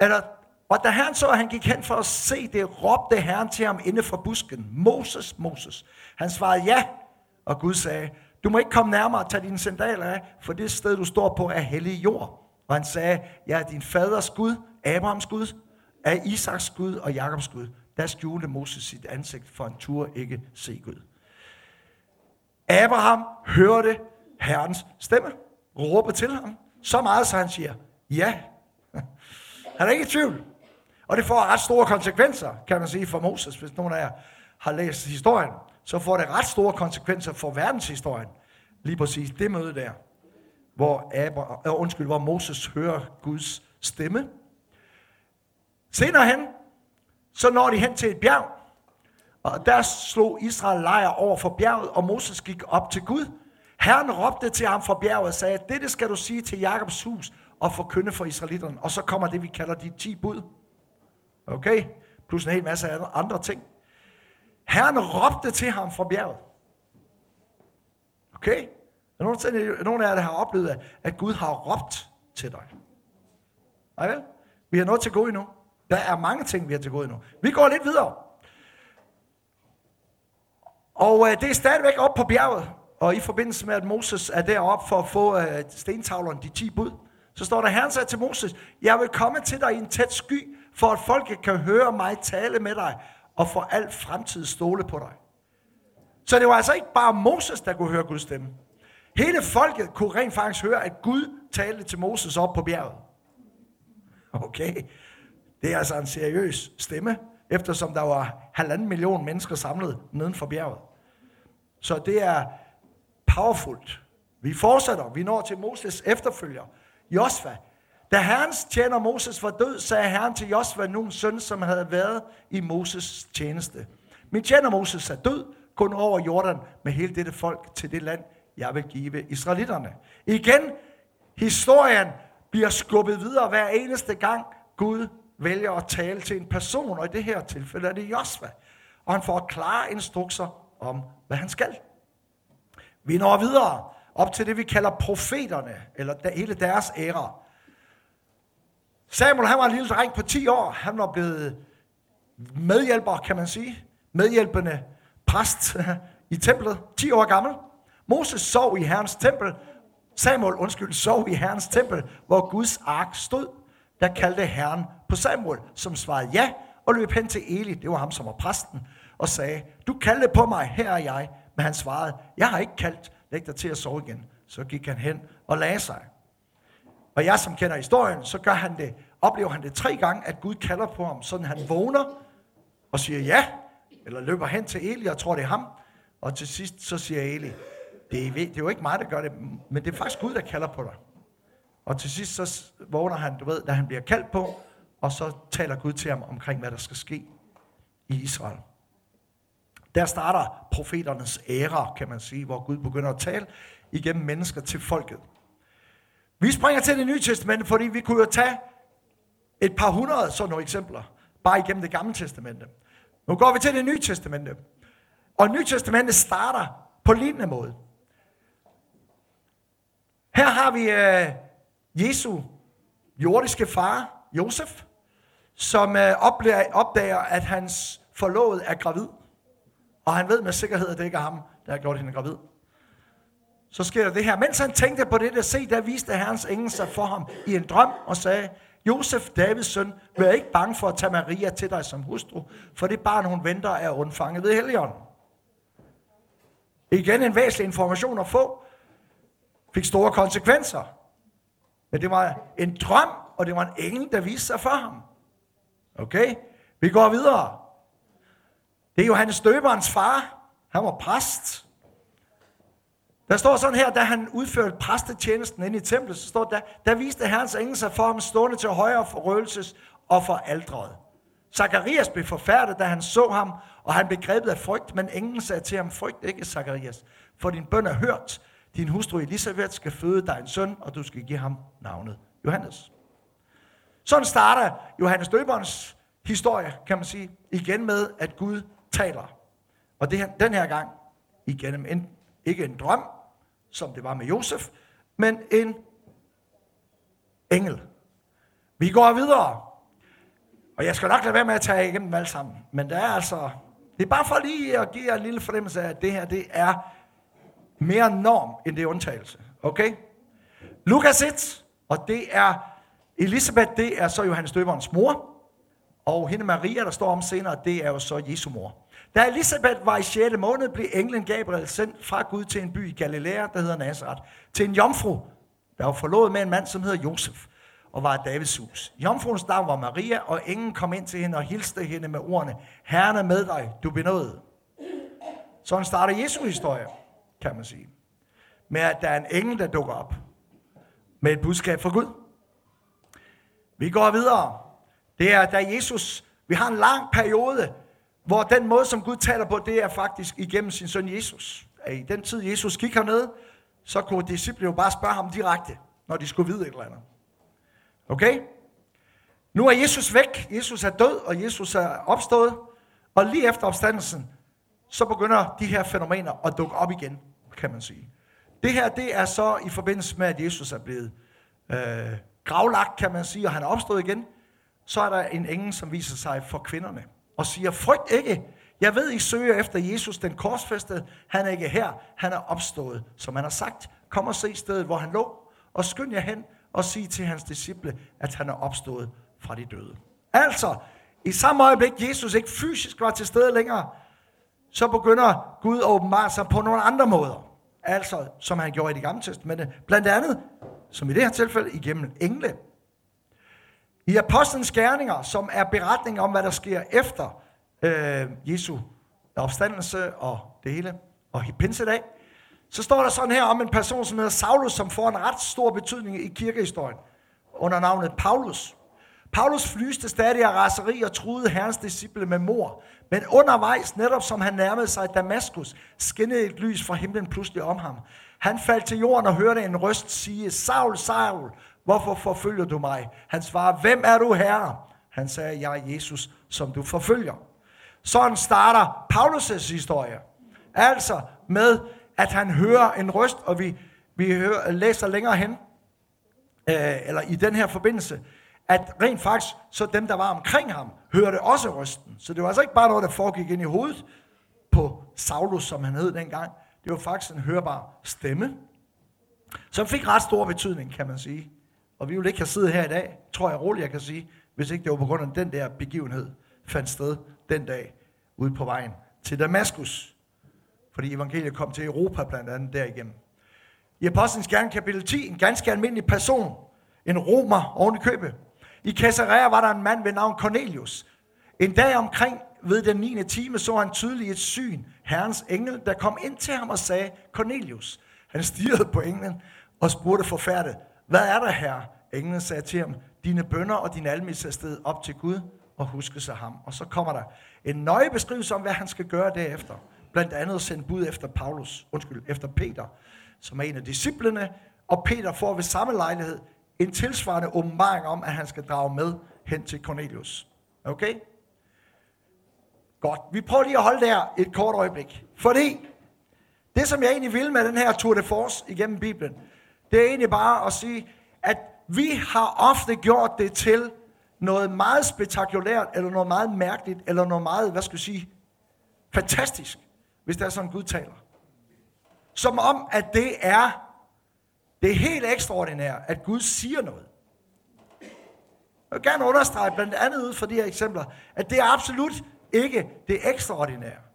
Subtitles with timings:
[0.00, 0.20] eller,
[0.68, 3.66] og da Herren så, at han gik hen for at se det, råbte Herren til
[3.66, 5.84] ham inde fra busken, Moses, Moses.
[6.16, 6.84] Han svarede ja,
[7.44, 8.10] og Gud sagde,
[8.44, 11.34] du må ikke komme nærmere og tage dine sandaler af, for det sted, du står
[11.34, 12.52] på, er hellig jord.
[12.68, 15.56] Og han sagde, jeg er din faders Gud, Abrahams Gud,
[16.04, 20.40] af Isaks Gud og Jakobs Gud, der skjulte Moses sit ansigt, for han tur ikke
[20.54, 21.02] se Gud.
[22.68, 23.98] Abraham hørte
[24.40, 25.28] Herrens stemme,
[25.78, 27.74] råbe til ham, så meget, så han siger,
[28.10, 28.40] ja.
[29.78, 30.44] Han er ikke i tvivl.
[31.08, 34.10] Og det får ret store konsekvenser, kan man sige, for Moses, hvis nogen af jer
[34.58, 35.50] har læst historien.
[35.84, 38.28] Så får det ret store konsekvenser for verdenshistorien.
[38.82, 39.90] Lige præcis det møde der,
[40.74, 44.28] hvor, Abraham, øh, undskyld, hvor Moses hører Guds stemme.
[45.92, 46.46] Senere hen,
[47.34, 48.44] så når de hen til et bjerg,
[49.42, 53.26] og der slog Israel lejr over for bjerget, og Moses gik op til Gud.
[53.80, 57.32] Herren råbte til ham fra bjerget og sagde, dette skal du sige til Jakobs hus
[57.60, 58.78] og forkynde for israelitterne.
[58.82, 60.42] Og så kommer det, vi kalder de 10 bud.
[61.46, 61.84] Okay?
[62.28, 63.62] Plus en hel masse andre ting.
[64.68, 66.36] Herren råbte til ham fra bjerget.
[68.34, 68.68] Okay?
[69.18, 72.62] Er nogen, nogen af jer, der har oplevet, at Gud har råbt til dig?
[73.96, 74.22] Nej vel?
[74.70, 75.46] Vi har noget til gå endnu.
[75.90, 77.20] Der er mange ting, vi har til gå endnu.
[77.42, 78.14] Vi går lidt videre.
[80.94, 82.70] Og øh, det er stadigvæk op på bjerget.
[83.00, 86.70] Og i forbindelse med, at Moses er deroppe for at få øh, stentavlerne, de 10
[86.70, 86.90] bud,
[87.36, 90.12] så står der, Herren sagde til Moses, jeg vil komme til dig i en tæt
[90.12, 92.98] sky, for at folket kan høre mig tale med dig,
[93.36, 95.12] og for al fremtid stole på dig.
[96.26, 98.48] Så det var altså ikke bare Moses, der kunne høre Guds stemme.
[99.16, 102.94] Hele folket kunne rent faktisk høre, at Gud talte til Moses op på bjerget.
[104.32, 104.74] Okay,
[105.62, 107.16] det er altså en seriøs stemme,
[107.50, 110.78] eftersom der var halvanden million mennesker samlet neden for bjerget.
[111.80, 112.44] Så det er
[113.26, 114.00] powerfult.
[114.42, 115.12] Vi fortsætter.
[115.12, 116.62] Vi når til Moses efterfølger,
[117.10, 117.56] Josva.
[118.12, 122.22] Da Herrens tjener Moses var død, sagde Herren til Josva, nogen søn, som havde været
[122.50, 123.86] i Moses tjeneste.
[124.30, 128.24] Min tjener Moses er død, kun over Jordan med hele dette folk til det land,
[128.56, 129.88] jeg vil give israelitterne.
[130.26, 130.60] Igen,
[131.36, 132.08] historien
[132.50, 134.44] bliver skubbet videre hver eneste gang
[134.76, 135.08] Gud
[135.38, 138.50] vælger at tale til en person, og i det her tilfælde er det Josva.
[139.04, 141.76] Og han får klare instrukser om, hvad han skal.
[143.04, 143.84] Vi når videre
[144.16, 147.34] op til det, vi kalder profeterne, eller hele deres æra.
[149.10, 150.70] Samuel, han var en lille dreng på 10 år.
[150.70, 151.56] Han var blevet
[152.54, 153.84] medhjælper, kan man sige.
[154.12, 154.82] Medhjælpende
[155.26, 155.76] præst
[156.30, 157.54] i templet, 10 år gammel.
[158.06, 159.54] Moses sov i Herrens tempel.
[160.16, 163.46] Samuel, undskyld, sov i Herrens tempel, hvor Guds ark stod.
[164.00, 166.52] Der kaldte Herren på Samuel, som svarede ja,
[166.86, 168.80] og løb hen til Eli, det var ham, som var præsten,
[169.18, 171.28] og sagde, du kaldte på mig, her er jeg.
[171.56, 174.26] Men han svarede, jeg har ikke kaldt, læg dig til at sove igen.
[174.46, 176.04] Så gik han hen og lagde sig.
[177.14, 180.40] Og jeg, som kender historien, så gør han det, oplever han det tre gange, at
[180.40, 182.04] Gud kalder på ham, sådan han vågner
[182.92, 183.46] og siger ja,
[184.06, 185.66] eller løber hen til Eli og tror, det er ham.
[186.20, 187.52] Og til sidst så siger Eli,
[188.10, 189.32] det er, det er jo ikke mig, der gør det,
[189.70, 190.94] men det er faktisk Gud, der kalder på dig.
[191.84, 194.60] Og til sidst så vågner han, du ved, da han bliver kaldt på,
[195.00, 197.24] og så taler Gud til ham omkring, hvad der skal ske
[198.08, 198.58] i Israel.
[199.96, 203.46] Der starter profeternes æra, kan man sige, hvor Gud begynder at tale
[203.92, 205.18] igennem mennesker til folket.
[206.40, 208.58] Vi springer til det nye testamente, fordi vi kunne jo tage
[209.60, 211.02] et par hundrede sådan nogle eksempler,
[211.44, 212.66] bare igennem det gamle testamente.
[213.28, 214.56] Nu går vi til det nye testamente.
[215.38, 216.66] Og nye testamente starter
[217.04, 217.74] på lignende måde.
[220.34, 221.34] Her har vi øh,
[222.06, 222.40] Jesu
[223.18, 224.84] jordiske far, Josef,
[225.54, 229.06] som øh, opdager, opdager, at hans forlovede er gravid.
[230.06, 232.36] Og han ved med sikkerhed, at det ikke er ham, der har gjort hende gravid.
[233.70, 234.36] Så sker der det her.
[234.36, 237.56] Mens han tænkte på det, der se, der viste herrens engel sig for ham i
[237.56, 238.48] en drøm og sagde,
[238.86, 242.42] Josef, Davids søn, vær ikke bange for at tage Maria til dig som hustru,
[242.74, 244.96] for det barn, hun venter, er undfanget ved Helligånden.
[246.90, 248.64] Igen en væsentlig information at få.
[249.74, 250.82] Fik store konsekvenser.
[251.90, 255.02] Men det var en drøm, og det var en engel, der viste sig for ham.
[255.98, 256.34] Okay?
[256.80, 257.58] Vi går videre.
[258.96, 260.48] Det er Johannes Døberens far.
[260.68, 261.66] Han var præst.
[263.28, 266.94] Der står sådan her, da han udførte præstetjenesten inde i templet, så står der, der
[266.94, 269.74] viste Herrens engel sig for ham stående til højre for røgelses
[270.08, 270.90] og for aldret.
[271.56, 273.52] Zakarias blev forfærdet, da han så ham,
[273.84, 277.04] og han blev grebet af frygt, men englen sagde til ham, frygt ikke, Zakarias,
[277.38, 278.40] for din bøn er hørt.
[278.76, 282.92] Din hustru Elisabeth skal føde dig en søn, og du skal give ham navnet Johannes.
[284.04, 288.62] Sådan starter Johannes Døberens historie, kan man sige, igen med, at Gud
[288.96, 289.36] taler.
[289.98, 290.88] Og det her, den her gang
[291.46, 292.08] igennem en,
[292.44, 293.02] ikke en drøm,
[293.70, 294.68] som det var med Josef,
[295.16, 295.74] men en
[297.50, 297.82] engel.
[298.78, 299.60] Vi går videre.
[300.78, 302.56] Og jeg skal nok lade være med at tage igennem dem alle sammen.
[302.72, 303.50] Men det er altså,
[303.98, 306.24] det er bare for lige at give jer en lille fornemmelse af, at det her,
[306.24, 306.74] det er
[307.78, 309.38] mere norm, end det er undtagelse.
[309.62, 309.94] Okay?
[310.86, 312.54] Lukas 1, og det er
[313.18, 315.30] Elisabeth, det er så Johannes Døberens mor.
[316.04, 318.76] Og hende Maria, der står om senere, det er jo så Jesu mor.
[319.16, 320.36] Da Elisabeth var i 6.
[320.38, 324.22] måned, blev englen Gabriel sendt fra Gud til en by i Galilea, der hedder Nazareth,
[324.52, 325.20] til en jomfru,
[325.78, 327.46] der var forlovet med en mand, som hedder Josef,
[327.92, 328.92] og var Davids hus.
[328.98, 332.54] Jomfruens navn var Maria, og ingen kom ind til hende og hilste hende med ordene,
[332.84, 334.40] Herren er med dig, du benåede.
[335.64, 336.86] Sådan starter Jesu historie,
[337.42, 337.88] kan man sige.
[338.68, 340.14] Med at der er en engel, der dukker op
[341.20, 342.06] med et budskab fra Gud.
[343.78, 344.58] Vi går videre.
[345.18, 347.72] Det er, da Jesus, vi har en lang periode,
[348.26, 351.66] hvor den måde, som Gud taler på, det er faktisk igennem sin søn Jesus.
[351.90, 353.32] I den tid, Jesus gik hernede,
[353.84, 355.78] så kunne disciplene jo bare spørge ham direkte,
[356.08, 356.98] når de skulle vide et eller andet.
[358.08, 358.40] Okay?
[359.54, 362.54] Nu er Jesus væk, Jesus er død, og Jesus er opstået,
[363.14, 364.30] og lige efter opstandelsen,
[364.88, 367.18] så begynder de her fænomener at dukke op igen,
[367.56, 368.08] kan man sige.
[368.62, 371.12] Det her, det er så i forbindelse med, at Jesus er blevet
[371.72, 371.78] øh,
[372.44, 374.24] gravlagt, kan man sige, og han er opstået igen.
[374.84, 377.04] Så er der en engel, som viser sig for kvinderne
[377.36, 378.42] og siger, frygt ikke,
[378.80, 381.06] jeg ved, I søger efter Jesus, den korsfæstede.
[381.28, 383.90] Han er ikke her, han er opstået, som han har sagt.
[384.08, 385.36] Kom og se stedet, hvor han lå,
[385.74, 389.64] og skynd jer hen og sig til hans disciple, at han er opstået fra de
[389.64, 389.96] døde.
[390.32, 390.76] Altså,
[391.24, 393.88] i samme øjeblik, Jesus ikke fysisk var til stede længere,
[394.70, 397.46] så begynder Gud at åbenbare sig på nogle andre måder.
[397.82, 399.72] Altså, som han gjorde i det gamle testamente.
[399.86, 400.40] Blandt andet,
[400.90, 402.54] som i det her tilfælde, igennem engle.
[404.06, 407.42] I Apostlenes Gerninger, som er beretning om, hvad der sker efter
[407.82, 408.78] øh, Jesu
[409.36, 410.94] opstandelse og det hele,
[411.32, 412.02] og pinsedag,
[412.70, 415.40] så står der sådan her om en person, som hedder Saulus, som får en ret
[415.40, 416.96] stor betydning i kirkehistorien,
[417.54, 418.76] under navnet Paulus.
[419.32, 422.82] Paulus flyste stadig af raseri og truede herrens disciple med mor.
[423.10, 427.78] Men undervejs, netop som han nærmede sig Damaskus, skinnede et lys fra himlen pludselig om
[427.78, 427.94] ham.
[428.38, 431.50] Han faldt til jorden og hørte en røst sige, Saul, Saul,
[431.86, 433.08] hvorfor forfølger du mig?
[433.28, 434.76] Han svarer, hvem er du herre?
[435.10, 437.34] Han sagde, jeg er Jesus, som du forfølger.
[438.02, 440.18] Sådan starter Paulus' historie.
[440.74, 441.78] Altså med,
[442.18, 443.76] at han hører en røst, og vi,
[444.16, 445.50] vi hører, læser længere hen,
[446.68, 448.20] øh, eller i den her forbindelse,
[448.68, 452.16] at rent faktisk, så dem, der var omkring ham, hørte også røsten.
[452.18, 454.04] Så det var altså ikke bare noget, der foregik ind i hovedet
[454.72, 456.52] på Saulus, som han hed dengang.
[456.84, 458.54] Det var faktisk en hørbar stemme,
[459.70, 461.50] som fik ret stor betydning, kan man sige.
[461.98, 464.30] Og vi ville ikke have siddet her i dag, tror jeg roligt, jeg kan sige,
[464.54, 466.30] hvis ikke det var på grund af den der begivenhed,
[466.66, 467.16] fandt sted
[467.48, 467.94] den dag
[468.36, 468.90] ude på vejen
[469.22, 470.16] til Damaskus.
[470.94, 473.14] Fordi evangeliet kom til Europa blandt andet derigennem.
[474.00, 476.54] I Apostlenes Gerne kapitel 10, en ganske almindelig person,
[477.06, 478.34] en romer oven i købet,
[478.86, 481.06] i Caesarea var der en mand ved navn Cornelius.
[481.60, 483.24] En dag omkring ved den 9.
[483.28, 487.10] time så han tydeligt et syn, herrens engel, der kom ind til ham og sagde,
[487.32, 488.00] Cornelius.
[488.28, 489.42] Han stirrede på englen
[489.80, 490.76] og spurgte forfærdet,
[491.06, 491.80] hvad er der her?
[492.12, 495.40] Englen sagde til ham, dine bønder og din almisse sted op til Gud
[495.76, 496.56] og huske sig ham.
[496.64, 497.22] Og så kommer der
[497.64, 499.74] en nøje beskrivelse om, hvad han skal gøre derefter.
[500.12, 502.84] Blandt andet sende bud efter Paulus, undskyld, efter Peter,
[503.40, 504.48] som er en af disciplene,
[504.88, 506.38] og Peter får ved samme lejlighed
[506.78, 509.14] en tilsvarende åbenbaring om, at han skal drage med
[509.46, 510.48] hen til Cornelius.
[510.84, 511.14] Okay?
[513.00, 513.20] Godt.
[513.32, 515.24] Vi prøver lige at holde der et kort øjeblik.
[515.36, 515.88] Fordi
[516.76, 519.34] det, som jeg egentlig vil med den her Tour de Force igennem Bibelen,
[519.90, 521.08] det er egentlig bare at sige,
[521.42, 521.56] at
[521.88, 523.90] vi har ofte gjort det til
[524.38, 528.28] noget meget spektakulært, eller noget meget mærkeligt, eller noget meget, hvad skal jeg sige,
[529.14, 529.78] fantastisk,
[530.24, 531.22] hvis der er sådan, Gud taler.
[532.34, 533.86] Som om, at det er
[534.82, 537.06] det er helt ekstraordinært, at Gud siger noget.
[538.90, 541.04] Jeg vil gerne understrege blandt andet ud fra de her eksempler,
[541.36, 542.12] at det er absolut
[542.52, 544.05] ikke det ekstraordinære.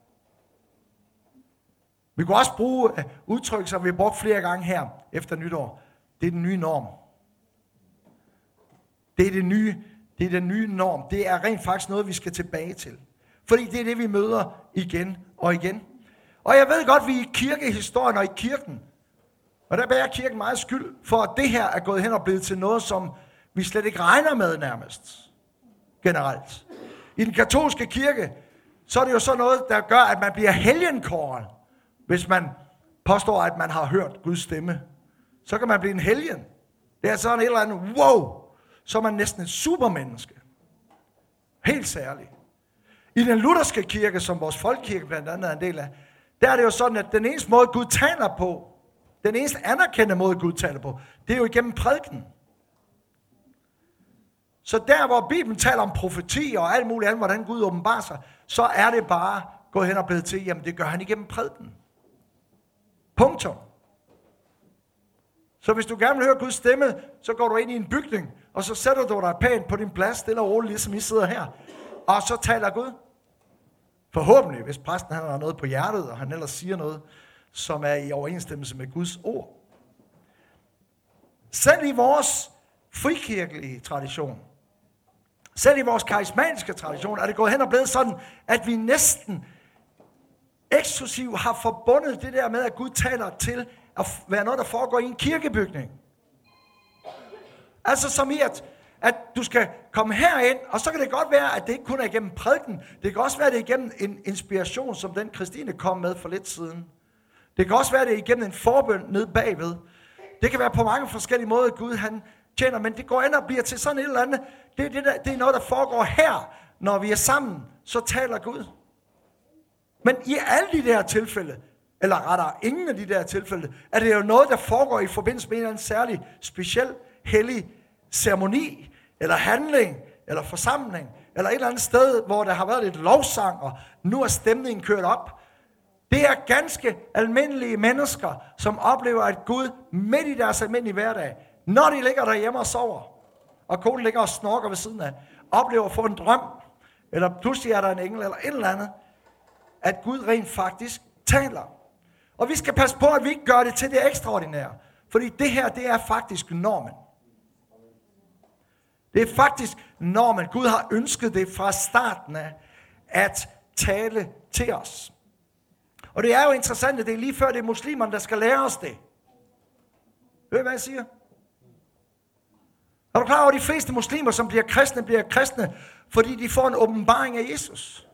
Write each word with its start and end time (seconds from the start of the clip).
Vi 2.21 2.25
kunne 2.25 2.37
også 2.37 2.55
bruge 2.57 2.91
øh, 2.97 3.03
udtryk, 3.25 3.67
som 3.67 3.83
vi 3.83 3.89
har 3.89 3.95
brugt 3.95 4.17
flere 4.17 4.41
gange 4.41 4.65
her 4.65 4.87
efter 5.11 5.35
nytår. 5.35 5.81
Det 6.21 6.27
er 6.27 6.31
den 6.31 6.43
nye 6.43 6.57
norm. 6.57 6.85
Det 9.17 9.27
er 9.27 9.31
det 9.31 9.45
nye, 9.45 9.75
det 10.17 10.25
er 10.25 10.29
den 10.29 10.47
nye 10.47 10.67
norm. 10.67 11.03
Det 11.11 11.27
er 11.27 11.43
rent 11.43 11.63
faktisk 11.63 11.89
noget, 11.89 12.07
vi 12.07 12.13
skal 12.13 12.31
tilbage 12.31 12.73
til. 12.73 12.97
Fordi 13.45 13.65
det 13.65 13.79
er 13.79 13.83
det, 13.83 13.97
vi 13.97 14.07
møder 14.07 14.63
igen 14.73 15.17
og 15.37 15.53
igen. 15.53 15.81
Og 16.43 16.55
jeg 16.55 16.67
ved 16.67 16.85
godt, 16.85 17.07
vi 17.07 17.13
vi 17.13 17.19
i 17.19 17.29
kirkehistorien 17.33 18.17
og 18.17 18.23
i 18.23 18.29
kirken 18.35 18.81
og 19.69 19.77
der 19.77 19.87
bærer 19.87 20.07
kirken 20.07 20.37
meget 20.37 20.59
skyld 20.59 20.95
for, 21.03 21.21
at 21.21 21.29
det 21.37 21.49
her 21.49 21.63
er 21.63 21.79
gået 21.79 22.03
hen 22.03 22.13
og 22.13 22.23
blevet 22.23 22.41
til 22.41 22.57
noget, 22.57 22.81
som 22.81 23.11
vi 23.53 23.63
slet 23.63 23.85
ikke 23.85 23.99
regner 23.99 24.35
med 24.35 24.57
nærmest. 24.57 25.31
Generelt. 26.03 26.65
I 27.17 27.25
den 27.25 27.33
katolske 27.33 27.85
kirke, 27.85 28.31
så 28.87 28.99
er 28.99 29.05
det 29.05 29.11
jo 29.11 29.19
så 29.19 29.35
noget, 29.35 29.63
der 29.69 29.81
gør, 29.81 30.01
at 30.01 30.19
man 30.21 30.31
bliver 30.33 30.51
helgenkåret, 30.51 31.45
hvis 32.07 32.27
man 32.27 32.49
påstår, 33.05 33.41
at 33.41 33.57
man 33.57 33.69
har 33.69 33.85
hørt 33.85 34.19
Guds 34.23 34.39
stemme. 34.39 34.81
Så 35.45 35.57
kan 35.57 35.67
man 35.67 35.79
blive 35.79 35.93
en 35.93 35.99
helgen. 35.99 36.45
Det 37.01 37.11
er 37.11 37.15
sådan 37.15 37.39
et 37.39 37.45
eller 37.45 37.59
andet, 37.59 37.97
wow, 37.97 38.41
så 38.83 38.97
er 38.97 39.01
man 39.01 39.13
næsten 39.13 39.41
et 39.43 39.49
supermenneske. 39.49 40.33
Helt 41.65 41.87
særligt. 41.87 42.29
I 43.15 43.23
den 43.23 43.39
lutherske 43.39 43.83
kirke, 43.83 44.19
som 44.19 44.39
vores 44.39 44.57
folkekirke 44.57 45.05
blandt 45.05 45.29
andet 45.29 45.49
er 45.49 45.53
en 45.53 45.61
del 45.61 45.79
af, 45.79 45.89
der 46.41 46.51
er 46.51 46.55
det 46.55 46.63
jo 46.63 46.69
sådan, 46.69 46.97
at 46.97 47.05
den 47.11 47.25
eneste 47.25 47.49
måde, 47.49 47.67
Gud 47.67 47.85
taler 47.85 48.35
på, 48.37 48.67
den 49.25 49.35
eneste 49.35 49.67
anerkendte 49.67 50.15
måde, 50.15 50.35
Gud 50.35 50.53
taler 50.53 50.79
på, 50.79 50.99
det 51.27 51.33
er 51.33 51.37
jo 51.37 51.45
igennem 51.45 51.71
prædiken. 51.71 52.23
Så 54.63 54.83
der, 54.87 55.07
hvor 55.07 55.27
Bibelen 55.29 55.57
taler 55.57 55.81
om 55.81 55.91
profeti 55.95 56.55
og 56.57 56.75
alt 56.75 56.87
muligt 56.87 57.09
andet, 57.09 57.19
hvordan 57.19 57.43
Gud 57.43 57.63
åbenbarer 57.63 58.01
sig, 58.01 58.17
så 58.47 58.63
er 58.63 58.91
det 58.91 59.07
bare 59.07 59.41
gået 59.71 59.87
hen 59.87 59.97
og 59.97 60.05
blevet 60.05 60.25
til, 60.25 60.45
jamen 60.45 60.63
det 60.63 60.77
gør 60.77 60.83
han 60.83 61.01
igennem 61.01 61.25
prædiken. 61.25 61.73
Punktum. 63.21 63.55
Så 65.59 65.73
hvis 65.73 65.85
du 65.85 65.95
gerne 65.99 66.17
vil 66.17 66.25
høre 66.25 66.39
Guds 66.39 66.53
stemme, 66.53 66.95
så 67.21 67.33
går 67.33 67.47
du 67.47 67.55
ind 67.55 67.71
i 67.71 67.75
en 67.75 67.89
bygning, 67.89 68.31
og 68.53 68.63
så 68.63 68.75
sætter 68.75 69.07
du 69.07 69.21
dig 69.21 69.35
pænt 69.41 69.67
på 69.67 69.75
din 69.75 69.89
plads, 69.89 70.17
stille 70.17 70.41
og 70.41 70.49
roligt, 70.49 70.69
ligesom 70.69 70.93
I 70.93 70.99
sidder 70.99 71.25
her. 71.25 71.45
og 72.07 72.21
så 72.21 72.37
taler 72.41 72.69
Gud. 72.69 72.91
Forhåbentlig, 74.13 74.63
hvis 74.63 74.77
præsten 74.77 75.15
han 75.15 75.23
har 75.23 75.37
noget 75.37 75.57
på 75.57 75.65
hjertet, 75.65 76.09
og 76.09 76.17
han 76.17 76.31
ellers 76.31 76.49
siger 76.49 76.75
noget, 76.75 77.01
som 77.51 77.83
er 77.83 77.93
i 77.93 78.11
overensstemmelse 78.11 78.77
med 78.77 78.91
Guds 78.91 79.19
ord. 79.23 79.57
Selv 81.51 81.85
i 81.85 81.91
vores 81.91 82.51
frikirkelige 82.93 83.79
tradition, 83.79 84.39
selv 85.55 85.77
i 85.77 85.81
vores 85.81 86.03
karismatiske 86.03 86.73
tradition, 86.73 87.19
er 87.19 87.25
det 87.25 87.35
gået 87.35 87.51
hen 87.51 87.61
og 87.61 87.69
blevet 87.69 87.89
sådan, 87.89 88.13
at 88.47 88.67
vi 88.67 88.75
næsten 88.75 89.45
eksklusiv 90.71 91.37
har 91.37 91.59
forbundet 91.61 92.21
det 92.21 92.33
der 92.33 92.49
med, 92.49 92.63
at 92.63 92.75
Gud 92.75 92.89
taler 92.89 93.29
til 93.29 93.65
at 93.99 94.05
være 94.27 94.43
noget, 94.43 94.57
der 94.57 94.65
foregår 94.65 94.99
i 94.99 95.03
en 95.03 95.15
kirkebygning. 95.15 95.91
Altså 97.85 98.09
som 98.09 98.31
i, 98.31 98.39
at, 98.39 98.63
at 99.01 99.15
du 99.35 99.43
skal 99.43 99.67
komme 99.91 100.13
herind, 100.13 100.59
og 100.69 100.79
så 100.79 100.91
kan 100.91 100.99
det 100.99 101.11
godt 101.11 101.31
være, 101.31 101.55
at 101.55 101.67
det 101.67 101.73
ikke 101.73 101.85
kun 101.85 101.99
er 101.99 102.05
igennem 102.05 102.31
prædiken. 102.35 102.81
Det 103.03 103.13
kan 103.13 103.21
også 103.21 103.37
være, 103.37 103.47
at 103.47 103.53
det 103.53 103.59
er 103.59 103.63
igennem 103.63 103.91
en 103.99 104.19
inspiration, 104.25 104.95
som 104.95 105.13
den 105.13 105.29
Christine 105.35 105.73
kom 105.73 105.97
med 105.97 106.15
for 106.15 106.29
lidt 106.29 106.47
siden. 106.47 106.85
Det 107.57 107.67
kan 107.67 107.75
også 107.75 107.91
være, 107.91 108.01
at 108.01 108.07
det 108.07 108.13
er 108.13 108.17
igennem 108.17 108.45
en 108.45 108.51
forbøn 108.51 109.01
ned 109.09 109.27
bagved. 109.27 109.75
Det 110.41 110.51
kan 110.51 110.59
være 110.59 110.71
på 110.71 110.83
mange 110.83 111.07
forskellige 111.07 111.49
måder, 111.49 111.69
Gud 111.69 111.95
han 111.95 112.21
tjener, 112.57 112.79
men 112.79 112.97
det 112.97 113.07
går 113.07 113.21
ind 113.21 113.33
og 113.33 113.47
bliver 113.47 113.63
til 113.63 113.79
sådan 113.79 113.99
et 113.99 114.03
eller 114.03 114.21
andet. 114.21 114.39
Det, 114.77 114.93
det, 114.93 115.03
der, 115.03 115.17
det 115.17 115.33
er 115.33 115.37
noget, 115.37 115.53
der 115.53 115.61
foregår 115.61 116.03
her, 116.03 116.53
når 116.79 116.99
vi 116.99 117.11
er 117.11 117.15
sammen, 117.15 117.59
så 117.85 118.05
taler 118.05 118.37
Gud. 118.37 118.65
Men 120.03 120.15
i 120.25 120.37
alle 120.47 120.83
de 120.83 120.89
der 120.89 121.01
tilfælde, 121.01 121.55
eller 122.01 122.31
rettere 122.31 122.51
ingen 122.61 122.89
af 122.89 122.95
de 122.95 123.05
der 123.05 123.23
tilfælde, 123.23 123.73
er 123.91 123.99
det 123.99 124.15
jo 124.15 124.19
noget, 124.19 124.49
der 124.49 124.57
foregår 124.57 124.99
i 124.99 125.07
forbindelse 125.07 125.49
med 125.49 125.57
en 125.57 125.61
eller 125.61 125.69
anden 125.69 125.83
særlig, 125.83 126.21
speciel, 126.41 126.87
hellig 127.25 127.67
ceremoni, 128.11 128.89
eller 129.19 129.35
handling, 129.35 129.97
eller 130.27 130.43
forsamling, 130.43 131.09
eller 131.35 131.49
et 131.49 131.53
eller 131.53 131.67
andet 131.67 131.81
sted, 131.81 132.23
hvor 132.25 132.43
der 132.43 132.53
har 132.53 132.65
været 132.65 132.83
lidt 132.83 132.95
lovsang, 132.95 133.61
og 133.61 133.71
nu 134.03 134.23
er 134.23 134.27
stemningen 134.27 134.83
kørt 134.83 135.03
op. 135.03 135.39
Det 136.11 136.21
er 136.21 136.33
ganske 136.47 136.97
almindelige 137.15 137.77
mennesker, 137.77 138.43
som 138.57 138.79
oplever, 138.79 139.23
at 139.23 139.45
Gud 139.45 139.69
midt 139.91 140.27
i 140.27 140.33
deres 140.33 140.61
almindelige 140.61 140.93
hverdag, 140.93 141.35
når 141.65 141.89
de 141.89 142.01
ligger 142.01 142.25
derhjemme 142.25 142.59
og 142.59 142.65
sover, 142.65 143.01
og 143.67 143.81
konen 143.81 144.03
ligger 144.03 144.19
og 144.19 144.29
snorker 144.29 144.69
ved 144.69 144.75
siden 144.75 145.01
af, 145.01 145.11
oplever 145.51 145.85
at 145.85 145.91
få 145.91 146.01
en 146.01 146.15
drøm, 146.15 146.41
eller 147.11 147.29
pludselig 147.41 147.73
er 147.73 147.81
der 147.81 147.89
en 147.89 147.99
engel, 147.99 148.21
eller 148.21 148.37
et 148.43 148.53
eller 148.53 148.67
andet, 148.67 148.89
at 149.81 149.95
Gud 150.03 150.27
rent 150.27 150.47
faktisk 150.47 151.01
taler. 151.25 151.81
Og 152.37 152.49
vi 152.49 152.55
skal 152.55 152.73
passe 152.73 152.97
på, 152.97 153.07
at 153.07 153.23
vi 153.23 153.29
ikke 153.29 153.45
gør 153.45 153.63
det 153.63 153.75
til 153.75 153.91
det 153.91 154.07
ekstraordinære. 154.07 154.71
Fordi 155.09 155.29
det 155.29 155.51
her, 155.51 155.69
det 155.69 155.87
er 155.87 155.97
faktisk 156.07 156.51
normen. 156.51 156.93
Det 159.13 159.21
er 159.21 159.35
faktisk 159.35 159.77
normen. 159.99 160.47
Gud 160.51 160.67
har 160.67 160.87
ønsket 160.91 161.33
det 161.33 161.47
fra 161.57 161.71
starten 161.71 162.35
af, 162.35 162.53
at 163.07 163.49
tale 163.75 164.29
til 164.51 164.73
os. 164.73 165.13
Og 166.13 166.23
det 166.23 166.33
er 166.33 166.45
jo 166.45 166.51
interessant, 166.51 166.99
at 166.99 167.05
det 167.05 167.13
er 167.13 167.17
lige 167.17 167.33
før 167.33 167.47
det 167.47 167.59
er 167.59 167.63
muslimerne, 167.63 168.11
der 168.11 168.19
skal 168.19 168.37
lære 168.37 168.65
os 168.65 168.77
det. 168.77 168.97
Hør 170.53 170.61
hvad 170.61 170.71
jeg 170.71 170.81
siger? 170.81 171.03
Er 173.13 173.19
du 173.19 173.25
klar 173.25 173.41
over, 173.41 173.47
at 173.47 173.53
de 173.53 173.59
fleste 173.59 173.93
muslimer, 173.93 174.31
som 174.31 174.47
bliver 174.47 174.63
kristne, 174.63 175.03
bliver 175.03 175.23
kristne, 175.23 175.77
fordi 176.09 176.35
de 176.35 176.49
får 176.49 176.67
en 176.67 176.75
åbenbaring 176.75 177.37
af 177.37 177.51
Jesus? 177.51 178.07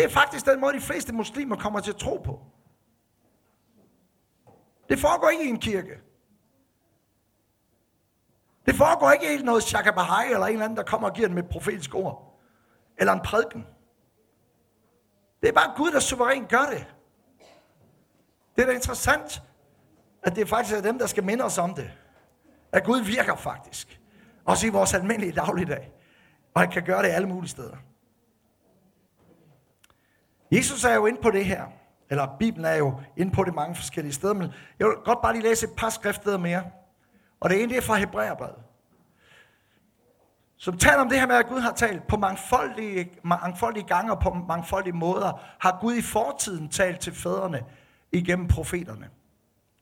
Det 0.00 0.06
er 0.06 0.10
faktisk 0.10 0.46
den 0.46 0.60
måde, 0.60 0.74
de 0.74 0.80
fleste 0.80 1.12
muslimer 1.12 1.56
kommer 1.56 1.80
til 1.80 1.90
at 1.90 1.96
tro 1.96 2.16
på. 2.16 2.40
Det 4.88 4.98
foregår 4.98 5.28
ikke 5.28 5.44
i 5.44 5.48
en 5.48 5.58
kirke. 5.58 6.00
Det 8.66 8.74
foregår 8.74 9.10
ikke 9.10 9.34
i 9.34 9.42
noget 9.42 9.62
shakabahai 9.62 10.32
eller 10.32 10.46
en 10.46 10.52
eller 10.52 10.64
anden, 10.64 10.76
der 10.76 10.82
kommer 10.82 11.08
og 11.08 11.14
giver 11.14 11.28
dem 11.28 11.38
et 11.38 11.48
profetisk 11.48 11.94
ord. 11.94 12.40
Eller 12.98 13.12
en 13.12 13.20
prædiken. 13.20 13.66
Det 15.40 15.48
er 15.48 15.52
bare 15.52 15.72
Gud, 15.76 15.90
der 15.90 16.00
suverænt 16.00 16.48
gør 16.48 16.66
det. 16.70 16.94
Det 18.56 18.62
er 18.62 18.66
da 18.66 18.72
interessant, 18.72 19.42
at 20.22 20.36
det 20.36 20.48
faktisk 20.48 20.76
er 20.76 20.82
dem, 20.82 20.98
der 20.98 21.06
skal 21.06 21.24
minde 21.24 21.44
os 21.44 21.58
om 21.58 21.74
det. 21.74 21.90
At 22.72 22.84
Gud 22.84 23.00
virker 23.00 23.36
faktisk. 23.36 24.00
Også 24.44 24.66
i 24.66 24.70
vores 24.70 24.94
almindelige 24.94 25.32
dagligdag. 25.32 25.92
Og 26.54 26.60
han 26.60 26.70
kan 26.70 26.82
gøre 26.82 27.02
det 27.02 27.08
alle 27.08 27.28
mulige 27.28 27.50
steder. 27.50 27.76
Jesus 30.50 30.84
er 30.84 30.94
jo 30.94 31.06
inde 31.06 31.22
på 31.22 31.30
det 31.30 31.44
her. 31.44 31.64
Eller 32.10 32.36
Bibelen 32.38 32.64
er 32.64 32.74
jo 32.74 33.00
inde 33.16 33.32
på 33.32 33.44
det 33.44 33.54
mange 33.54 33.74
forskellige 33.74 34.12
steder. 34.12 34.34
Men 34.34 34.52
jeg 34.78 34.86
vil 34.86 34.96
godt 35.04 35.22
bare 35.22 35.32
lige 35.32 35.42
læse 35.42 35.66
et 35.66 35.72
par 35.76 35.90
skriftsteder 35.90 36.38
mere. 36.38 36.62
Og 37.40 37.50
det 37.50 37.62
ene 37.62 37.68
det 37.68 37.78
er 37.78 37.82
fra 37.82 37.94
Hebræerbrevet. 37.94 38.62
Som 40.56 40.78
taler 40.78 40.98
om 40.98 41.08
det 41.08 41.20
her 41.20 41.26
med, 41.26 41.36
at 41.36 41.46
Gud 41.46 41.60
har 41.60 41.72
talt 41.72 42.06
på 42.06 42.16
mangfoldige, 42.16 43.10
mangfoldige 43.24 43.86
gange 43.86 44.12
og 44.12 44.20
på 44.20 44.30
mangfoldige 44.48 44.92
måder, 44.92 45.40
har 45.60 45.78
Gud 45.80 45.94
i 45.94 46.02
fortiden 46.02 46.68
talt 46.68 47.00
til 47.00 47.14
fædrene 47.14 47.62
igennem 48.12 48.48
profeterne. 48.48 49.08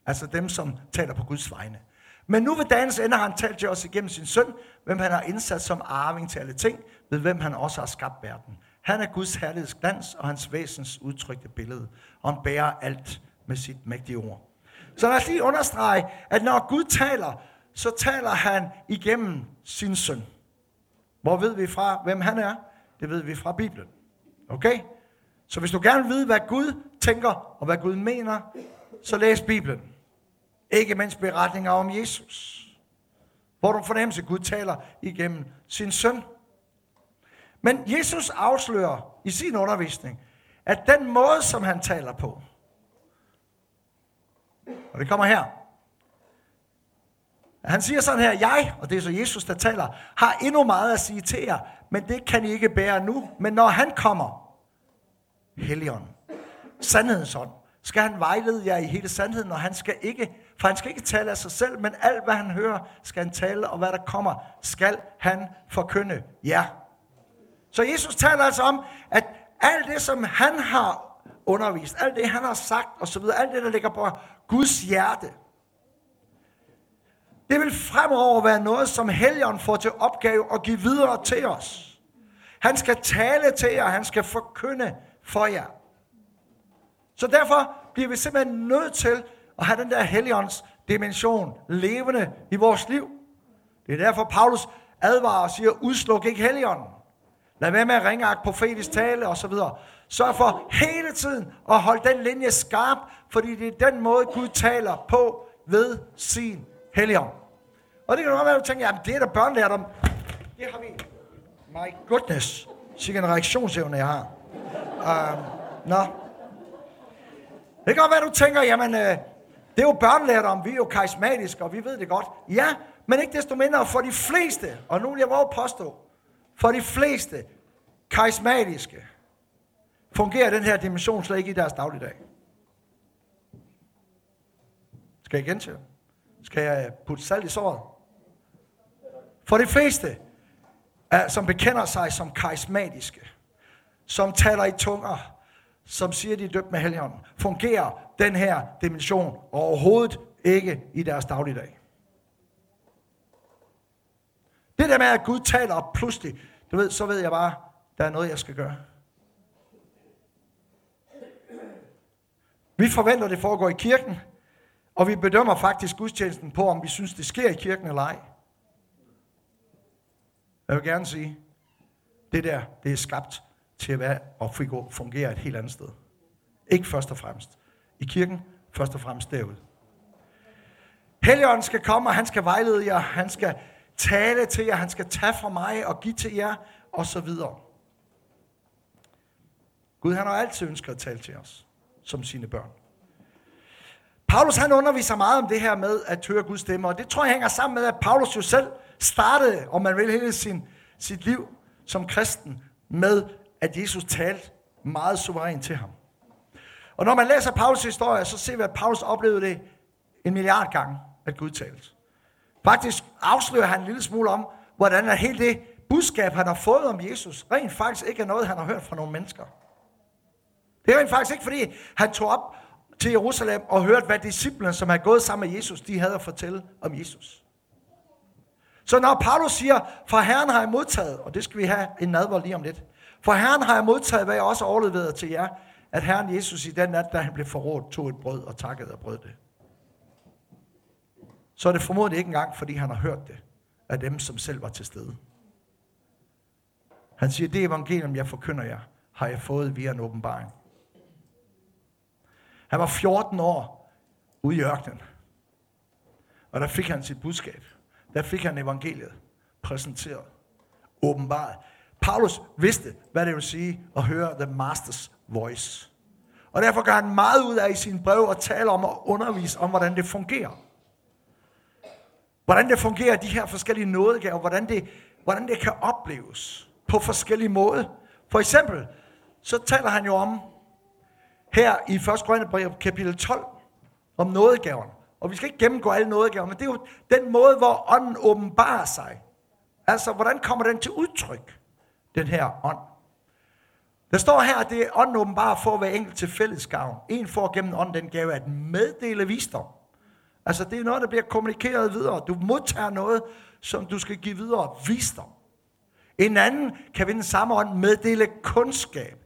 Altså 0.06 0.26
dem, 0.26 0.48
som 0.48 0.76
taler 0.92 1.14
på 1.14 1.24
Guds 1.24 1.50
vegne. 1.50 1.78
Men 2.26 2.42
nu 2.42 2.54
ved 2.54 2.64
dagens 2.64 2.98
ende 2.98 3.16
har 3.16 3.22
han 3.22 3.36
talt 3.36 3.58
til 3.58 3.68
os 3.68 3.84
igennem 3.84 4.08
sin 4.08 4.26
søn, 4.26 4.54
hvem 4.84 4.98
han 4.98 5.10
har 5.10 5.20
indsat 5.20 5.62
som 5.62 5.82
arving 5.84 6.30
til 6.30 6.38
alle 6.38 6.52
ting, 6.52 6.80
ved 7.10 7.18
hvem 7.18 7.40
han 7.40 7.54
også 7.54 7.80
har 7.80 7.86
skabt 7.86 8.22
verden. 8.22 8.58
Han 8.88 9.00
er 9.00 9.06
Guds 9.06 9.34
herligheds 9.34 9.74
glans 9.74 10.14
og 10.14 10.28
hans 10.28 10.52
væsens 10.52 11.02
udtrykte 11.02 11.48
billede, 11.48 11.88
og 12.22 12.32
han 12.32 12.42
bærer 12.44 12.72
alt 12.80 13.22
med 13.46 13.56
sit 13.56 13.76
mægtige 13.86 14.16
ord. 14.16 14.50
Så 14.96 15.08
lad 15.08 15.16
os 15.16 15.28
lige 15.28 15.42
understrege, 15.42 16.06
at 16.30 16.42
når 16.42 16.68
Gud 16.68 16.84
taler, 16.84 17.42
så 17.74 17.90
taler 17.98 18.30
han 18.30 18.68
igennem 18.88 19.44
sin 19.64 19.96
søn. 19.96 20.22
Hvor 21.22 21.36
ved 21.36 21.54
vi 21.56 21.66
fra, 21.66 22.00
hvem 22.04 22.20
han 22.20 22.38
er? 22.38 22.54
Det 23.00 23.10
ved 23.10 23.22
vi 23.22 23.34
fra 23.34 23.52
Bibelen. 23.52 23.88
Okay? 24.48 24.78
Så 25.46 25.60
hvis 25.60 25.70
du 25.70 25.80
gerne 25.82 26.02
vil 26.02 26.12
vide, 26.12 26.26
hvad 26.26 26.40
Gud 26.48 26.82
tænker 27.00 27.56
og 27.60 27.66
hvad 27.66 27.76
Gud 27.76 27.96
mener, 27.96 28.40
så 29.04 29.18
læs 29.18 29.40
Bibelen. 29.40 29.80
Ikke 30.70 30.94
mindst 30.94 31.20
beretninger 31.20 31.70
om 31.70 31.90
Jesus. 31.90 32.66
Hvor 33.60 33.72
du 33.72 33.82
fornemmer, 33.82 34.18
at 34.18 34.26
Gud 34.26 34.38
taler 34.38 34.76
igennem 35.02 35.44
sin 35.66 35.92
søn. 35.92 36.22
Men 37.62 37.82
Jesus 37.86 38.30
afslører 38.30 39.20
i 39.24 39.30
sin 39.30 39.56
undervisning, 39.56 40.20
at 40.66 40.82
den 40.86 41.12
måde, 41.12 41.42
som 41.42 41.62
han 41.62 41.80
taler 41.80 42.12
på, 42.12 42.42
og 44.92 45.00
det 45.00 45.08
kommer 45.08 45.26
her, 45.26 45.44
han 47.64 47.82
siger 47.82 48.00
sådan 48.00 48.20
her, 48.20 48.32
jeg, 48.32 48.74
og 48.80 48.90
det 48.90 48.98
er 48.98 49.02
så 49.02 49.10
Jesus, 49.10 49.44
der 49.44 49.54
taler, 49.54 49.88
har 50.16 50.32
endnu 50.42 50.64
meget 50.64 50.92
at 50.92 51.00
sige 51.00 51.20
til 51.20 51.42
jer, 51.42 51.58
men 51.90 52.08
det 52.08 52.24
kan 52.24 52.44
I 52.44 52.48
ikke 52.48 52.68
bære 52.68 53.04
nu. 53.04 53.30
Men 53.40 53.52
når 53.52 53.66
han 53.66 53.92
kommer, 53.96 54.54
Helligånden, 55.56 56.08
sandhedens 56.80 57.34
ånd, 57.34 57.50
skal 57.82 58.02
han 58.02 58.20
vejlede 58.20 58.66
jer 58.66 58.76
i 58.76 58.84
hele 58.84 59.08
sandheden, 59.08 59.52
og 59.52 59.60
han 59.60 59.74
skal 59.74 59.94
ikke, 60.00 60.32
for 60.60 60.68
han 60.68 60.76
skal 60.76 60.90
ikke 60.90 61.02
tale 61.02 61.30
af 61.30 61.36
sig 61.38 61.50
selv, 61.50 61.80
men 61.80 61.94
alt 62.00 62.24
hvad 62.24 62.34
han 62.34 62.50
hører, 62.50 62.78
skal 63.02 63.24
han 63.24 63.32
tale, 63.32 63.70
og 63.70 63.78
hvad 63.78 63.92
der 63.92 63.98
kommer, 64.06 64.34
skal 64.62 64.98
han 65.18 65.46
forkynde 65.70 66.22
jer. 66.44 66.87
Så 67.78 67.82
Jesus 67.82 68.16
taler 68.16 68.44
altså 68.44 68.62
om, 68.62 68.84
at 69.10 69.24
alt 69.60 69.86
det, 69.86 70.02
som 70.02 70.24
han 70.24 70.58
har 70.58 71.22
undervist, 71.46 71.96
alt 71.98 72.16
det, 72.16 72.28
han 72.28 72.44
har 72.44 72.54
sagt 72.54 72.88
osv., 73.00 73.22
alt 73.36 73.52
det, 73.54 73.62
der 73.62 73.70
ligger 73.70 73.88
på 73.88 74.08
Guds 74.48 74.82
hjerte, 74.82 75.26
det 77.50 77.60
vil 77.60 77.72
fremover 77.72 78.40
være 78.40 78.60
noget, 78.60 78.88
som 78.88 79.08
Helligånden 79.08 79.60
får 79.60 79.76
til 79.76 79.90
opgave 79.98 80.54
at 80.54 80.62
give 80.62 80.78
videre 80.78 81.24
til 81.24 81.46
os. 81.46 81.98
Han 82.60 82.76
skal 82.76 82.96
tale 83.02 83.50
til 83.50 83.72
jer, 83.72 83.86
han 83.86 84.04
skal 84.04 84.24
forkynde 84.24 84.96
for 85.22 85.46
jer. 85.46 85.66
Så 87.16 87.26
derfor 87.26 87.72
bliver 87.94 88.08
vi 88.08 88.16
simpelthen 88.16 88.68
nødt 88.68 88.92
til 88.92 89.22
at 89.58 89.66
have 89.66 89.82
den 89.82 89.90
der 89.90 90.02
Helligånds 90.02 90.64
dimension 90.88 91.54
levende 91.68 92.32
i 92.50 92.56
vores 92.56 92.88
liv. 92.88 93.08
Det 93.86 93.94
er 93.94 93.98
derfor, 94.06 94.24
Paulus 94.24 94.68
advarer 95.00 95.42
og 95.42 95.50
siger, 95.50 95.70
udsluk 95.70 96.26
ikke 96.26 96.42
Helligånden. 96.42 96.97
Lad 97.60 97.70
være 97.70 97.86
med 97.86 97.94
at 97.94 98.04
ringe 98.04 98.26
profetisk 98.44 98.92
tale 98.92 99.28
osv. 99.28 99.52
Sørg 100.08 100.34
for 100.34 100.68
hele 100.70 101.12
tiden 101.12 101.52
at 101.70 101.78
holde 101.78 102.08
den 102.08 102.22
linje 102.22 102.50
skarp, 102.50 102.98
fordi 103.30 103.54
det 103.54 103.82
er 103.82 103.90
den 103.90 104.00
måde, 104.00 104.24
Gud 104.24 104.48
taler 104.48 105.06
på 105.08 105.46
ved 105.66 105.98
sin 106.16 106.66
helligånd. 106.94 107.30
Og 108.08 108.16
det 108.16 108.24
kan 108.24 108.32
godt 108.32 108.44
være, 108.44 108.54
at 108.54 108.60
du 108.60 108.66
tænker, 108.66 108.86
jamen 108.86 109.00
det 109.04 109.14
er 109.14 109.18
der 109.18 109.26
om. 109.70 109.86
Det 110.58 110.66
har 110.72 110.78
vi. 110.78 110.86
My 111.68 111.94
goodness. 112.08 112.68
Sikke 112.96 113.18
en 113.18 113.26
reaktionsevne, 113.26 113.96
jeg 113.96 114.06
har. 114.06 114.26
Uh, 114.98 115.38
Nå. 115.88 115.96
Det 117.86 117.94
kan 117.94 117.96
godt 117.96 118.10
være, 118.10 118.20
at 118.20 118.28
du 118.28 118.32
tænker, 118.32 118.62
jamen 118.62 118.94
uh, 118.94 119.00
det 119.00 119.18
er 119.76 119.82
jo 119.82 119.92
om. 120.44 120.64
vi 120.64 120.70
er 120.70 120.74
jo 120.74 120.84
karismatiske, 120.84 121.64
og 121.64 121.72
vi 121.72 121.84
ved 121.84 121.98
det 121.98 122.08
godt. 122.08 122.26
Ja, 122.48 122.66
men 123.06 123.20
ikke 123.20 123.32
desto 123.32 123.54
mindre 123.54 123.86
for 123.86 124.00
de 124.00 124.12
fleste, 124.12 124.76
og 124.88 125.00
nu 125.00 125.10
vil 125.10 125.18
jeg 125.18 125.30
våge 125.30 125.48
påstå, 125.52 125.94
for 126.60 126.72
de 126.72 126.82
fleste 126.82 127.44
karismatiske, 128.10 129.06
fungerer 130.12 130.50
den 130.50 130.62
her 130.62 130.76
dimension 130.76 131.24
slet 131.24 131.38
ikke 131.38 131.50
i 131.50 131.54
deres 131.54 131.72
dagligdag. 131.72 132.12
Skal 135.22 135.38
jeg 135.38 135.44
gentage? 135.44 135.76
Skal 136.42 136.62
jeg 136.62 136.92
putte 137.06 137.24
salt 137.24 137.44
i 137.44 137.48
såret? 137.48 137.80
For 139.44 139.58
de 139.58 139.66
fleste 139.66 140.16
som 141.28 141.46
bekender 141.46 141.84
sig 141.84 142.12
som 142.12 142.30
karismatiske, 142.32 143.20
som 144.06 144.32
taler 144.32 144.64
i 144.64 144.72
tunger, 144.72 145.34
som 145.84 146.12
siger, 146.12 146.36
de 146.36 146.44
er 146.44 146.48
døbt 146.48 146.72
med 146.72 146.80
helgen, 146.80 147.12
fungerer 147.36 148.12
den 148.18 148.36
her 148.36 148.66
dimension 148.82 149.36
overhovedet 149.52 150.20
ikke 150.44 150.82
i 150.94 151.02
deres 151.02 151.24
dagligdag. 151.24 151.77
Det 154.78 154.88
der 154.88 154.98
med, 154.98 155.06
at 155.06 155.24
Gud 155.24 155.40
taler 155.40 155.74
op 155.74 155.92
pludselig, 155.92 156.40
du 156.70 156.76
ved, 156.76 156.90
så 156.90 157.06
ved 157.06 157.18
jeg 157.18 157.30
bare, 157.30 157.54
der 157.98 158.04
er 158.04 158.10
noget, 158.10 158.28
jeg 158.28 158.38
skal 158.38 158.54
gøre. 158.54 158.76
Vi 162.76 162.88
forventer, 162.88 163.28
det 163.28 163.38
foregår 163.38 163.68
i 163.68 163.74
kirken, 163.78 164.16
og 164.94 165.08
vi 165.08 165.16
bedømmer 165.16 165.54
faktisk 165.54 165.96
gudstjenesten 165.96 166.50
på, 166.50 166.68
om 166.68 166.82
vi 166.82 166.88
synes, 166.88 167.14
det 167.14 167.26
sker 167.26 167.48
i 167.48 167.54
kirken 167.54 167.86
eller 167.86 168.02
ej. 168.02 168.18
Jeg 170.68 170.76
vil 170.76 170.84
gerne 170.84 171.06
sige, 171.06 171.38
det 172.32 172.44
der, 172.44 172.62
det 172.82 172.92
er 172.92 172.96
skabt 172.96 173.42
til 173.78 173.92
at 173.92 173.98
være 173.98 174.18
og 174.38 174.54
fungere 174.90 175.32
et 175.32 175.38
helt 175.38 175.56
andet 175.56 175.72
sted. 175.72 175.88
Ikke 176.66 176.86
først 176.86 177.10
og 177.10 177.18
fremmest 177.18 177.58
i 177.98 178.04
kirken, 178.04 178.42
først 178.72 178.94
og 178.94 179.00
fremmest 179.00 179.30
derude. 179.30 179.56
Helligånden 181.22 181.62
skal 181.62 181.80
komme, 181.80 182.08
og 182.08 182.14
han 182.14 182.26
skal 182.26 182.44
vejlede 182.44 182.86
jer, 182.86 182.98
han 182.98 183.30
skal 183.30 183.54
tale 183.98 184.46
til 184.46 184.66
jer, 184.66 184.74
han 184.74 184.90
skal 184.90 185.08
tage 185.08 185.34
fra 185.40 185.48
mig 185.48 185.86
og 185.86 186.00
give 186.00 186.14
til 186.14 186.34
jer, 186.34 186.54
og 186.92 187.06
så 187.06 187.20
videre. 187.20 187.56
Gud 190.00 190.14
han 190.14 190.26
har 190.26 190.34
altid 190.34 190.68
ønsket 190.68 190.92
at 190.92 190.98
tale 190.98 191.18
til 191.18 191.36
os, 191.36 191.66
som 192.02 192.24
sine 192.24 192.46
børn. 192.46 192.70
Paulus 194.28 194.56
han 194.56 194.72
underviser 194.72 195.16
meget 195.16 195.42
om 195.42 195.48
det 195.48 195.60
her 195.60 195.76
med 195.76 196.00
at 196.06 196.26
høre 196.26 196.42
Guds 196.42 196.60
stemme, 196.60 196.88
og 196.88 196.98
det 196.98 197.08
tror 197.08 197.24
jeg 197.24 197.32
hænger 197.32 197.48
sammen 197.48 197.74
med, 197.74 197.84
at 197.84 197.94
Paulus 198.00 198.36
jo 198.36 198.42
selv 198.42 198.66
startede, 198.98 199.68
om 199.68 199.82
man 199.82 199.96
vil 199.96 200.10
hele 200.10 200.32
sin, 200.32 200.68
sit 200.98 201.24
liv 201.24 201.48
som 201.86 202.06
kristen, 202.06 202.62
med 202.90 203.24
at 203.60 203.76
Jesus 203.76 204.04
talte 204.04 204.50
meget 204.84 205.18
suverænt 205.18 205.64
til 205.64 205.76
ham. 205.76 205.90
Og 206.96 207.04
når 207.04 207.14
man 207.14 207.26
læser 207.26 207.52
Paulus 207.52 207.82
historie, 207.82 208.24
så 208.24 208.38
ser 208.38 208.56
vi, 208.56 208.62
at 208.62 208.70
Paulus 208.74 209.02
oplevede 209.02 209.40
det 209.40 209.60
en 210.24 210.34
milliard 210.34 210.72
gange, 210.72 210.98
at 211.26 211.36
Gud 211.36 211.50
talte. 211.50 211.88
Faktisk 212.64 213.04
afslører 213.22 213.66
han 213.66 213.80
en 213.80 213.86
lille 213.86 214.02
smule 214.02 214.30
om, 214.30 214.46
hvordan 214.76 215.08
er 215.08 215.14
hele 215.14 215.38
det 215.38 215.60
budskab, 215.88 216.32
han 216.32 216.46
har 216.46 216.54
fået 216.54 216.84
om 216.84 217.00
Jesus, 217.00 217.46
rent 217.52 217.72
faktisk 217.72 218.06
ikke 218.06 218.22
er 218.22 218.26
noget, 218.26 218.46
han 218.46 218.56
har 218.56 218.64
hørt 218.64 218.82
fra 218.82 218.96
nogle 218.96 219.12
mennesker. 219.12 219.44
Det 220.86 220.94
er 220.94 220.98
rent 220.98 221.10
faktisk 221.10 221.32
ikke, 221.32 221.44
fordi 221.44 221.72
han 221.96 222.10
tog 222.12 222.28
op 222.28 222.56
til 223.00 223.10
Jerusalem 223.10 223.62
og 223.68 223.84
hørte, 223.84 224.06
hvad 224.06 224.18
disciplene, 224.18 224.72
som 224.72 224.90
er 224.90 224.96
gået 224.96 225.22
sammen 225.22 225.48
med 225.48 225.56
Jesus, 225.56 225.80
de 225.80 225.98
havde 226.00 226.14
at 226.14 226.22
fortælle 226.22 226.62
om 226.80 226.98
Jesus. 226.98 227.44
Så 228.84 229.00
når 229.00 229.18
Paulus 229.20 229.52
siger, 229.52 229.80
for 230.06 230.18
Herren 230.18 230.50
har 230.50 230.60
jeg 230.60 230.68
modtaget, 230.68 231.18
og 231.18 231.34
det 231.34 231.44
skal 231.44 231.58
vi 231.58 231.64
have 231.64 231.86
en 232.00 232.08
nadvold 232.08 232.42
lige 232.42 232.54
om 232.54 232.62
lidt, 232.62 232.82
for 233.24 233.32
Herren 233.32 233.62
har 233.62 233.74
jeg 233.74 233.84
modtaget, 233.84 234.24
hvad 234.24 234.34
jeg 234.34 234.44
også 234.44 234.64
overleverede 234.64 235.12
til 235.12 235.28
jer, 235.28 235.48
at 235.92 236.02
Herren 236.02 236.34
Jesus 236.34 236.66
i 236.66 236.70
den 236.70 236.90
nat, 236.90 237.06
da 237.12 237.18
han 237.18 237.34
blev 237.34 237.46
forrådt, 237.46 237.90
tog 237.90 238.08
et 238.08 238.16
brød 238.22 238.42
og 238.42 238.56
takkede 238.56 238.92
og 238.92 238.98
brød 238.98 239.18
det. 239.18 239.30
Så 241.58 241.68
er 241.68 241.72
det 241.72 241.82
formodentlig 241.82 242.18
ikke 242.18 242.28
engang, 242.28 242.56
fordi 242.56 242.74
han 242.74 242.88
har 242.88 242.96
hørt 242.96 243.26
det 243.26 243.44
af 243.88 244.00
dem, 244.00 244.18
som 244.18 244.38
selv 244.38 244.62
var 244.62 244.68
til 244.68 244.84
stede. 244.84 245.16
Han 247.16 247.30
siger, 247.30 247.48
det 247.48 247.64
evangelium, 247.64 248.16
jeg 248.16 248.26
forkynder 248.26 248.64
jer, 248.64 248.78
har 249.12 249.26
jeg 249.26 249.40
fået 249.40 249.76
via 249.76 249.90
en 249.90 250.00
åbenbaring. 250.00 250.50
Han 252.68 252.80
var 252.80 252.86
14 252.86 253.40
år 253.40 253.92
ude 254.42 254.56
i 254.56 254.60
ørkenen. 254.60 255.02
Og 256.52 256.60
der 256.60 256.66
fik 256.66 256.88
han 256.88 257.02
sit 257.02 257.20
budskab. 257.20 257.64
Der 258.14 258.22
fik 258.22 258.42
han 258.42 258.58
evangeliet 258.58 259.12
præsenteret, 259.62 260.24
åbenbart. 261.02 261.56
Paulus 262.00 262.40
vidste, 262.58 262.94
hvad 263.12 263.26
det 263.26 263.34
vil 263.34 263.42
sige 263.42 263.80
at 263.96 264.02
høre 264.02 264.44
the 264.44 264.54
master's 264.54 265.10
voice. 265.28 265.92
Og 266.52 266.62
derfor 266.62 266.82
gør 266.82 266.92
han 266.92 267.14
meget 267.14 267.42
ud 267.42 267.56
af 267.56 267.70
i 267.70 267.74
sin 267.74 268.02
brev 268.02 268.28
at 268.30 268.38
tale 268.38 268.70
om 268.70 268.84
og 268.84 269.08
undervise 269.08 269.60
om, 269.60 269.70
hvordan 269.70 269.96
det 269.96 270.04
fungerer. 270.04 270.67
Hvordan 272.48 272.68
det 272.68 272.78
fungerer, 272.78 273.16
de 273.16 273.26
her 273.26 273.46
forskellige 273.46 273.86
nådegaver, 273.86 274.38
hvordan 274.38 274.68
det, 274.68 274.88
hvordan 275.24 275.48
det 275.48 275.58
kan 275.60 275.72
opleves 275.80 276.68
på 276.86 276.98
forskellige 276.98 277.48
måder. 277.48 277.84
For 278.28 278.38
eksempel, 278.38 278.86
så 279.42 279.58
taler 279.58 279.88
han 279.88 280.04
jo 280.04 280.14
om, 280.14 280.40
her 281.52 281.76
i 281.88 281.94
1. 281.94 282.02
Grønne 282.06 282.74
kapitel 282.80 283.16
12, 283.16 283.44
om 284.16 284.26
nådegaverne. 284.26 284.90
Og 285.20 285.30
vi 285.30 285.36
skal 285.36 285.46
ikke 285.46 285.58
gennemgå 285.58 285.90
alle 285.90 286.08
nådegaver, 286.08 286.46
men 286.46 286.56
det 286.56 286.62
er 286.62 286.66
jo 286.66 286.86
den 287.10 287.32
måde, 287.32 287.56
hvor 287.56 287.92
ånden 287.92 288.16
åbenbarer 288.20 288.84
sig. 288.84 289.22
Altså, 289.86 290.12
hvordan 290.12 290.38
kommer 290.38 290.64
den 290.64 290.78
til 290.78 290.90
udtryk, 290.90 291.60
den 292.14 292.26
her 292.26 292.66
ånd? 292.66 292.78
Der 294.10 294.18
står 294.18 294.40
her, 294.40 294.56
at 294.56 294.70
det 294.70 294.82
er 294.82 294.90
ånden 294.94 295.16
åbenbarer 295.16 295.56
for 295.64 295.74
at 295.74 295.80
være 295.80 295.92
enkelt 295.92 296.16
til 296.16 296.28
fællesgavn. 296.28 296.96
En 297.08 297.26
får 297.26 297.52
gennem 297.54 297.74
ånden 297.74 297.94
den 297.94 298.10
gave 298.10 298.34
at 298.34 298.48
meddele 298.48 299.26
visdom. 299.26 299.66
Altså, 300.48 300.64
det 300.64 300.78
er 300.78 300.84
noget, 300.84 301.02
der 301.02 301.08
bliver 301.08 301.22
kommunikeret 301.22 301.92
videre. 301.92 302.20
Du 302.26 302.36
modtager 302.42 302.90
noget, 302.90 303.22
som 303.60 303.86
du 303.86 303.98
skal 303.98 304.16
give 304.16 304.36
videre. 304.36 304.70
Visdom. 304.86 305.28
En 306.18 306.36
anden 306.36 306.72
kan 306.94 307.06
ved 307.06 307.14
den 307.14 307.22
samme 307.22 307.54
ånd 307.54 307.78
meddele 307.78 308.26
kundskab. 308.42 309.18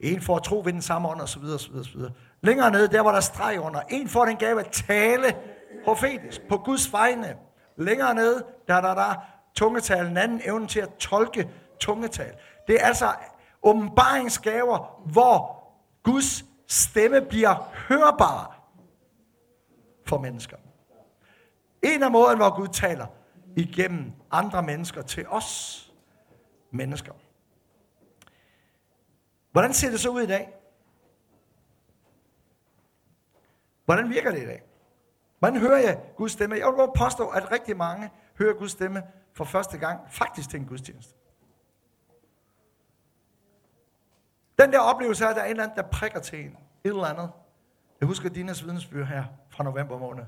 En 0.00 0.20
får 0.20 0.38
tro 0.38 0.62
ved 0.64 0.72
den 0.72 0.82
samme 0.82 1.08
ånd, 1.08 1.20
og 1.20 1.28
så 1.28 1.38
videre, 1.38 1.58
så 1.58 1.70
videre, 1.70 1.84
så 1.84 1.92
videre. 1.96 2.12
Længere 2.40 2.70
nede, 2.70 2.88
der 2.88 3.00
var 3.00 3.12
der 3.12 3.20
streg 3.20 3.60
under. 3.60 3.80
En 3.80 4.08
får 4.08 4.24
den 4.24 4.36
gave 4.36 4.60
at 4.60 4.70
tale 4.72 5.36
profetisk 5.84 6.40
på 6.48 6.56
Guds 6.56 6.92
vegne. 6.92 7.36
Længere 7.76 8.14
nede, 8.14 8.44
der 8.68 8.74
er 8.74 8.80
der, 8.80 8.94
der 8.94 9.14
tungetal. 9.54 10.06
En 10.06 10.16
anden 10.16 10.40
evne 10.44 10.66
til 10.66 10.80
at 10.80 10.94
tolke 10.98 11.48
tungetal. 11.80 12.32
Det 12.68 12.82
er 12.82 12.86
altså 12.86 13.08
åbenbaringsgaver, 13.62 15.02
hvor 15.12 15.64
Guds 16.02 16.44
stemme 16.68 17.20
bliver 17.20 17.70
hørbar 17.88 18.60
for 20.06 20.18
mennesker. 20.18 20.56
En 21.84 22.02
af 22.02 22.10
måden, 22.10 22.36
hvor 22.36 22.56
Gud 22.56 22.68
taler 22.68 23.06
igennem 23.56 24.12
andre 24.30 24.62
mennesker 24.62 25.02
til 25.02 25.28
os 25.28 25.80
mennesker. 26.70 27.12
Hvordan 29.52 29.72
ser 29.72 29.90
det 29.90 30.00
så 30.00 30.08
ud 30.08 30.20
i 30.20 30.26
dag? 30.26 30.54
Hvordan 33.84 34.10
virker 34.10 34.30
det 34.30 34.42
i 34.42 34.46
dag? 34.46 34.62
Hvordan 35.38 35.60
hører 35.60 35.78
jeg 35.78 36.02
Guds 36.16 36.32
stemme? 36.32 36.56
Jeg 36.56 36.66
vil 36.66 36.88
påstå, 36.96 37.28
at 37.28 37.52
rigtig 37.52 37.76
mange 37.76 38.10
hører 38.38 38.54
Guds 38.54 38.70
stemme 38.70 39.02
for 39.32 39.44
første 39.44 39.78
gang, 39.78 40.00
faktisk 40.10 40.50
til 40.50 40.60
en 40.60 40.66
gudstjeneste. 40.66 41.14
Den 44.58 44.72
der 44.72 44.80
oplevelse 44.80 45.24
er, 45.24 45.28
at 45.28 45.36
der 45.36 45.42
er 45.42 45.46
en 45.46 45.50
eller 45.50 45.62
anden, 45.62 45.76
der 45.76 45.82
prikker 45.82 46.20
til 46.20 46.40
en. 46.40 46.50
Et 46.50 46.56
eller 46.84 47.04
andet. 47.04 47.30
Jeg 48.00 48.06
husker 48.06 48.28
Dinas 48.28 48.64
vidensbyr 48.64 49.04
her 49.04 49.24
fra 49.50 49.64
november 49.64 49.98
måned. 49.98 50.24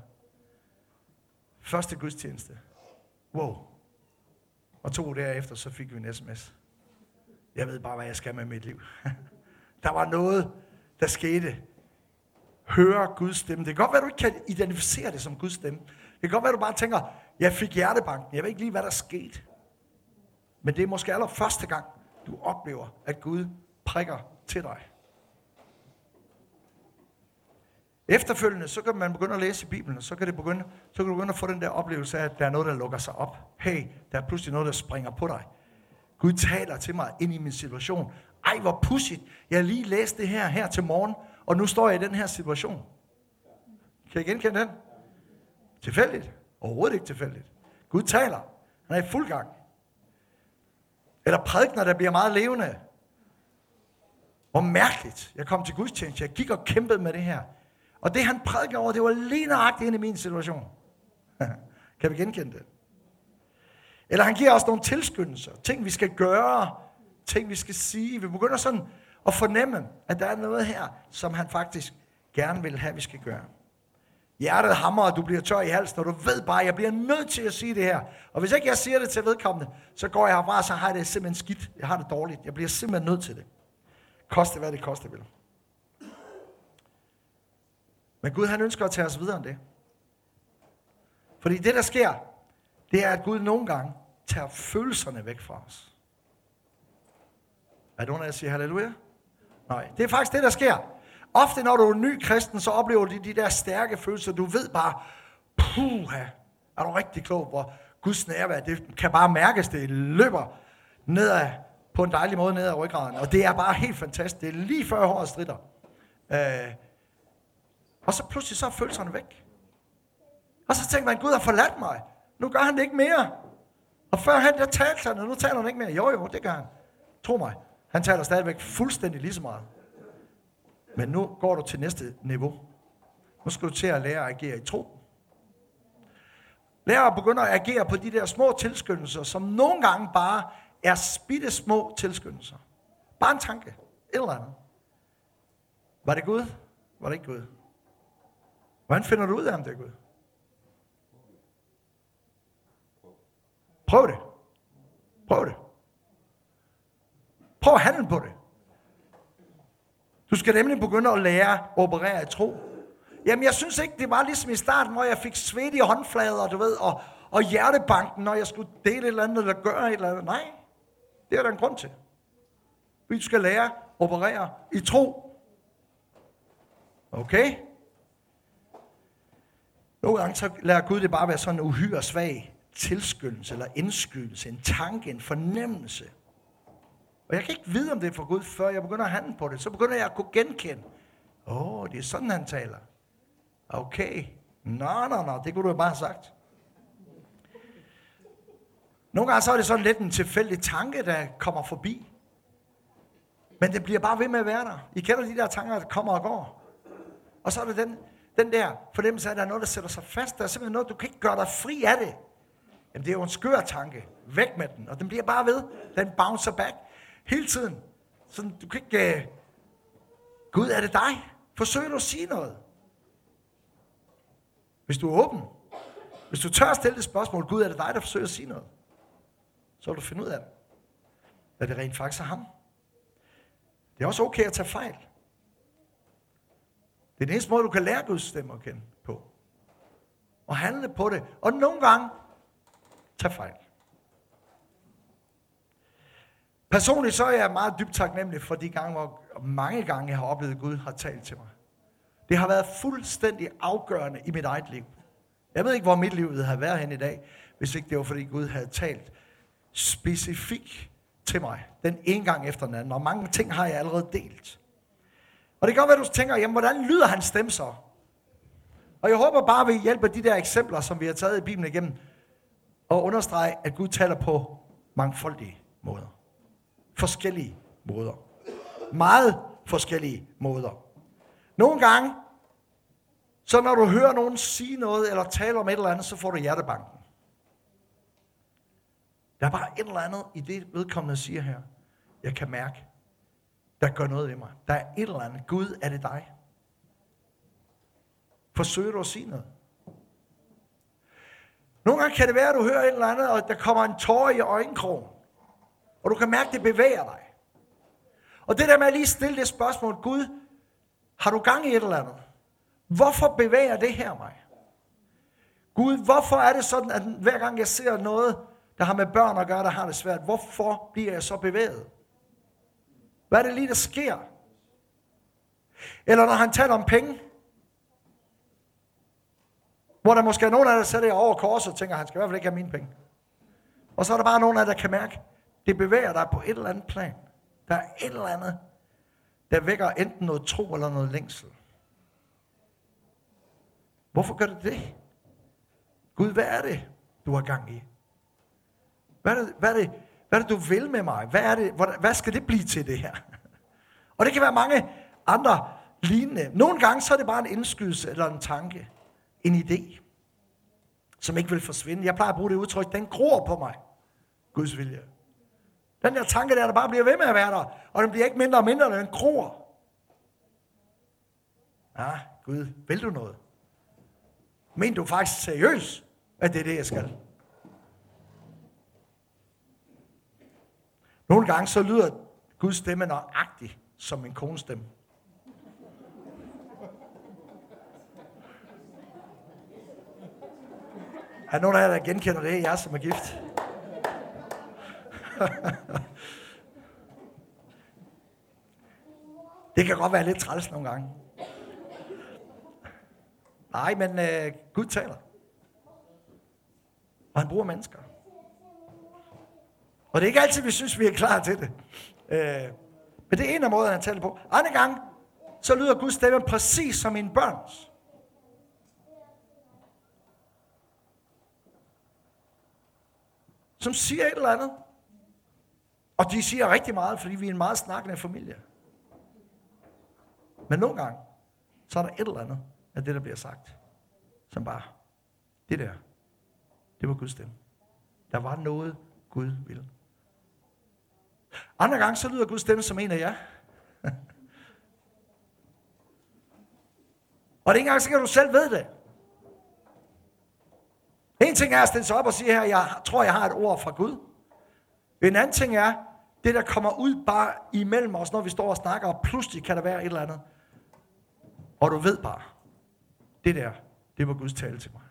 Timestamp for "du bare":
16.53-16.73, 195.69-195.89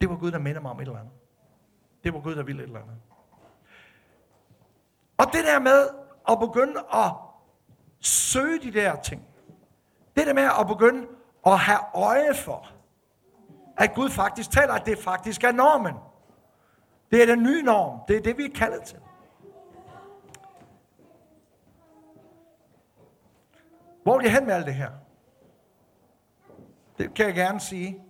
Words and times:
Det 0.00 0.10
var 0.10 0.16
Gud, 0.16 0.30
der 0.30 0.38
minder 0.38 0.60
mig 0.60 0.70
om 0.70 0.80
et 0.80 0.82
eller 0.82 0.98
andet. 0.98 1.12
Det 2.04 2.14
var 2.14 2.20
Gud, 2.20 2.34
der 2.34 2.42
ville 2.42 2.62
et 2.62 2.66
eller 2.66 2.80
andet. 2.80 2.96
Og 5.22 5.32
det 5.32 5.44
der 5.44 5.58
med 5.58 5.88
at 6.28 6.38
begynde 6.40 6.80
at 6.94 7.12
søge 8.00 8.58
de 8.58 8.72
der 8.72 8.96
ting. 8.96 9.22
Det 10.16 10.26
der 10.26 10.34
med 10.34 10.42
at 10.60 10.66
begynde 10.66 11.06
at 11.46 11.58
have 11.58 11.78
øje 11.94 12.34
for, 12.34 12.66
at 13.76 13.94
Gud 13.94 14.10
faktisk 14.10 14.50
taler, 14.50 14.74
at 14.74 14.86
det 14.86 14.98
faktisk 14.98 15.44
er 15.44 15.52
normen. 15.52 15.94
Det 17.10 17.22
er 17.22 17.26
den 17.26 17.42
nye 17.42 17.62
norm. 17.62 18.00
Det 18.08 18.16
er 18.16 18.20
det, 18.20 18.38
vi 18.38 18.44
er 18.44 18.54
kaldet 18.54 18.82
til. 18.82 18.98
Hvor 24.02 24.16
vil 24.18 24.24
jeg 24.24 24.32
hen 24.32 24.46
med 24.46 24.54
alt 24.54 24.66
det 24.66 24.74
her? 24.74 24.90
Det 26.98 27.14
kan 27.14 27.26
jeg 27.26 27.34
gerne 27.34 27.60
sige. 27.60 28.00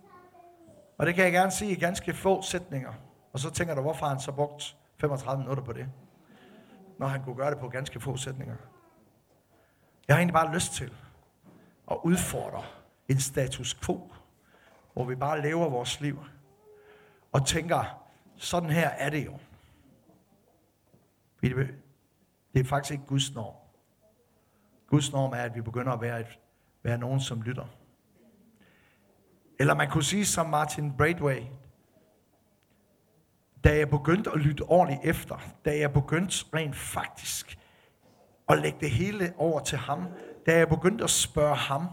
Og 0.97 1.05
det 1.05 1.15
kan 1.15 1.23
jeg 1.23 1.33
gerne 1.33 1.51
sige 1.51 1.71
i 1.71 1.79
ganske 1.79 2.13
få 2.13 2.41
sætninger. 2.41 2.93
Og 3.33 3.39
så 3.39 3.49
tænker 3.49 3.75
du, 3.75 3.81
hvorfor 3.81 4.05
har 4.05 4.13
han 4.13 4.19
så 4.19 4.31
brugt 4.31 4.77
35 4.99 5.39
minutter 5.39 5.63
på 5.63 5.73
det? 5.73 5.89
Når 6.97 7.07
han 7.07 7.23
kunne 7.23 7.35
gøre 7.35 7.51
det 7.51 7.59
på 7.59 7.69
ganske 7.69 7.99
få 7.99 8.17
sætninger. 8.17 8.55
Jeg 10.07 10.15
har 10.15 10.19
egentlig 10.19 10.33
bare 10.33 10.53
lyst 10.53 10.73
til 10.73 10.93
at 11.91 11.97
udfordre 12.03 12.63
en 13.07 13.19
status 13.19 13.73
quo, 13.73 14.13
hvor 14.93 15.05
vi 15.05 15.15
bare 15.15 15.41
lever 15.41 15.69
vores 15.69 16.01
liv 16.01 16.19
og 17.31 17.47
tænker, 17.47 18.03
sådan 18.35 18.69
her 18.69 18.89
er 18.89 19.09
det 19.09 19.25
jo. 19.25 19.39
Det 22.53 22.59
er 22.59 22.63
faktisk 22.63 22.91
ikke 22.91 23.05
Guds 23.05 23.33
norm. 23.33 23.55
Guds 24.87 25.11
norm 25.11 25.31
er, 25.31 25.37
at 25.37 25.55
vi 25.55 25.61
begynder 25.61 25.91
at 25.91 26.01
være, 26.01 26.19
et, 26.19 26.39
være 26.83 26.97
nogen, 26.97 27.19
som 27.19 27.41
lytter. 27.41 27.65
Eller 29.59 29.73
man 29.73 29.89
kunne 29.89 30.03
sige 30.03 30.25
som 30.25 30.49
Martin 30.49 30.97
Braithwaite, 30.97 31.47
da 33.63 33.77
jeg 33.77 33.89
begyndte 33.89 34.31
at 34.31 34.39
lytte 34.39 34.61
ordentligt 34.61 35.01
efter, 35.03 35.37
da 35.65 35.77
jeg 35.77 35.93
begyndte 35.93 36.45
rent 36.53 36.75
faktisk 36.75 37.59
at 38.49 38.57
lægge 38.57 38.77
det 38.79 38.89
hele 38.89 39.33
over 39.37 39.59
til 39.59 39.77
ham, 39.77 40.07
da 40.45 40.57
jeg 40.57 40.69
begyndte 40.69 41.03
at 41.03 41.09
spørge 41.09 41.55
ham, 41.55 41.87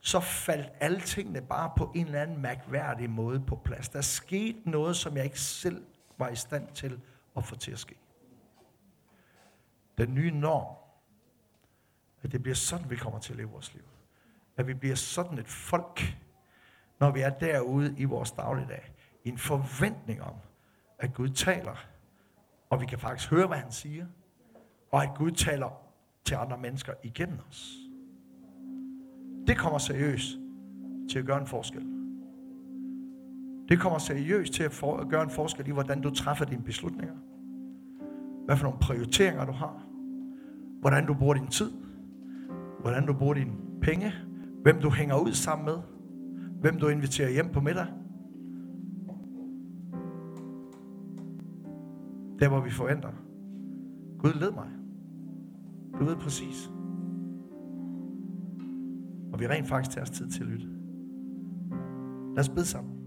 så 0.00 0.20
faldt 0.20 0.72
alle 0.80 1.00
tingene 1.00 1.42
bare 1.42 1.72
på 1.76 1.92
en 1.94 2.06
eller 2.06 2.22
anden 2.22 2.42
mærkværdig 2.42 3.10
måde 3.10 3.40
på 3.40 3.56
plads. 3.56 3.88
Der 3.88 4.00
skete 4.00 4.70
noget, 4.70 4.96
som 4.96 5.16
jeg 5.16 5.24
ikke 5.24 5.40
selv 5.40 5.84
var 6.18 6.28
i 6.28 6.36
stand 6.36 6.68
til 6.74 7.00
at 7.36 7.44
få 7.44 7.56
til 7.56 7.72
at 7.72 7.78
ske. 7.78 7.94
Den 9.98 10.14
nye 10.14 10.30
norm, 10.30 10.76
at 12.22 12.32
det 12.32 12.42
bliver 12.42 12.54
sådan, 12.54 12.90
vi 12.90 12.96
kommer 12.96 13.18
til 13.18 13.32
at 13.32 13.36
leve 13.36 13.50
vores 13.50 13.74
liv. 13.74 13.82
At 14.56 14.66
vi 14.66 14.74
bliver 14.74 14.94
sådan 14.94 15.38
et 15.38 15.48
folk, 15.48 16.16
når 17.00 17.10
vi 17.10 17.20
er 17.20 17.30
derude 17.30 17.94
i 17.98 18.04
vores 18.04 18.30
dagligdag. 18.30 18.92
I 19.24 19.28
en 19.28 19.38
forventning 19.38 20.22
om, 20.22 20.34
at 20.98 21.14
Gud 21.14 21.28
taler, 21.28 21.86
og 22.70 22.80
vi 22.80 22.86
kan 22.86 22.98
faktisk 22.98 23.30
høre, 23.30 23.46
hvad 23.46 23.58
han 23.58 23.72
siger, 23.72 24.06
og 24.92 25.02
at 25.02 25.10
Gud 25.14 25.30
taler 25.30 25.68
til 26.24 26.34
andre 26.34 26.58
mennesker 26.58 26.92
igennem 27.02 27.38
os. 27.48 27.76
Det 29.46 29.58
kommer 29.58 29.78
seriøst 29.78 30.38
til 31.10 31.18
at 31.18 31.24
gøre 31.24 31.40
en 31.40 31.46
forskel. 31.46 31.82
Det 33.68 33.80
kommer 33.80 33.98
seriøst 33.98 34.52
til 34.52 34.62
at, 34.62 34.72
for, 34.72 34.96
at 34.96 35.08
gøre 35.08 35.22
en 35.22 35.30
forskel 35.30 35.68
i, 35.68 35.70
hvordan 35.70 36.00
du 36.00 36.10
træffer 36.10 36.44
dine 36.44 36.62
beslutninger. 36.62 37.14
Hvad 38.44 38.56
for 38.56 38.64
nogle 38.64 38.78
prioriteringer 38.78 39.44
du 39.44 39.52
har. 39.52 39.82
Hvordan 40.80 41.06
du 41.06 41.14
bruger 41.14 41.34
din 41.34 41.46
tid. 41.46 41.72
Hvordan 42.80 43.06
du 43.06 43.12
bruger 43.12 43.34
dine 43.34 43.52
penge. 43.82 44.12
Hvem 44.62 44.80
du 44.80 44.90
hænger 44.90 45.16
ud 45.18 45.32
sammen 45.32 45.64
med. 45.64 45.78
Hvem 46.60 46.78
du 46.78 46.88
inviterer 46.88 47.30
hjem 47.30 47.52
på 47.52 47.60
middag. 47.60 47.86
Der 52.38 52.48
hvor 52.48 52.60
vi 52.60 52.70
forventer. 52.70 53.10
Gud 54.18 54.32
led 54.32 54.52
mig. 54.52 54.68
Du 55.98 56.04
ved 56.04 56.16
præcis. 56.16 56.70
Og 59.32 59.40
vi 59.40 59.48
rent 59.48 59.68
faktisk 59.68 59.94
tager 59.94 60.02
os 60.02 60.10
tid 60.10 60.30
til 60.30 60.42
at 60.42 60.48
lytte. 60.48 60.66
Lad 62.34 62.38
os 62.38 62.48
bede 62.48 62.66
sammen. 62.66 63.03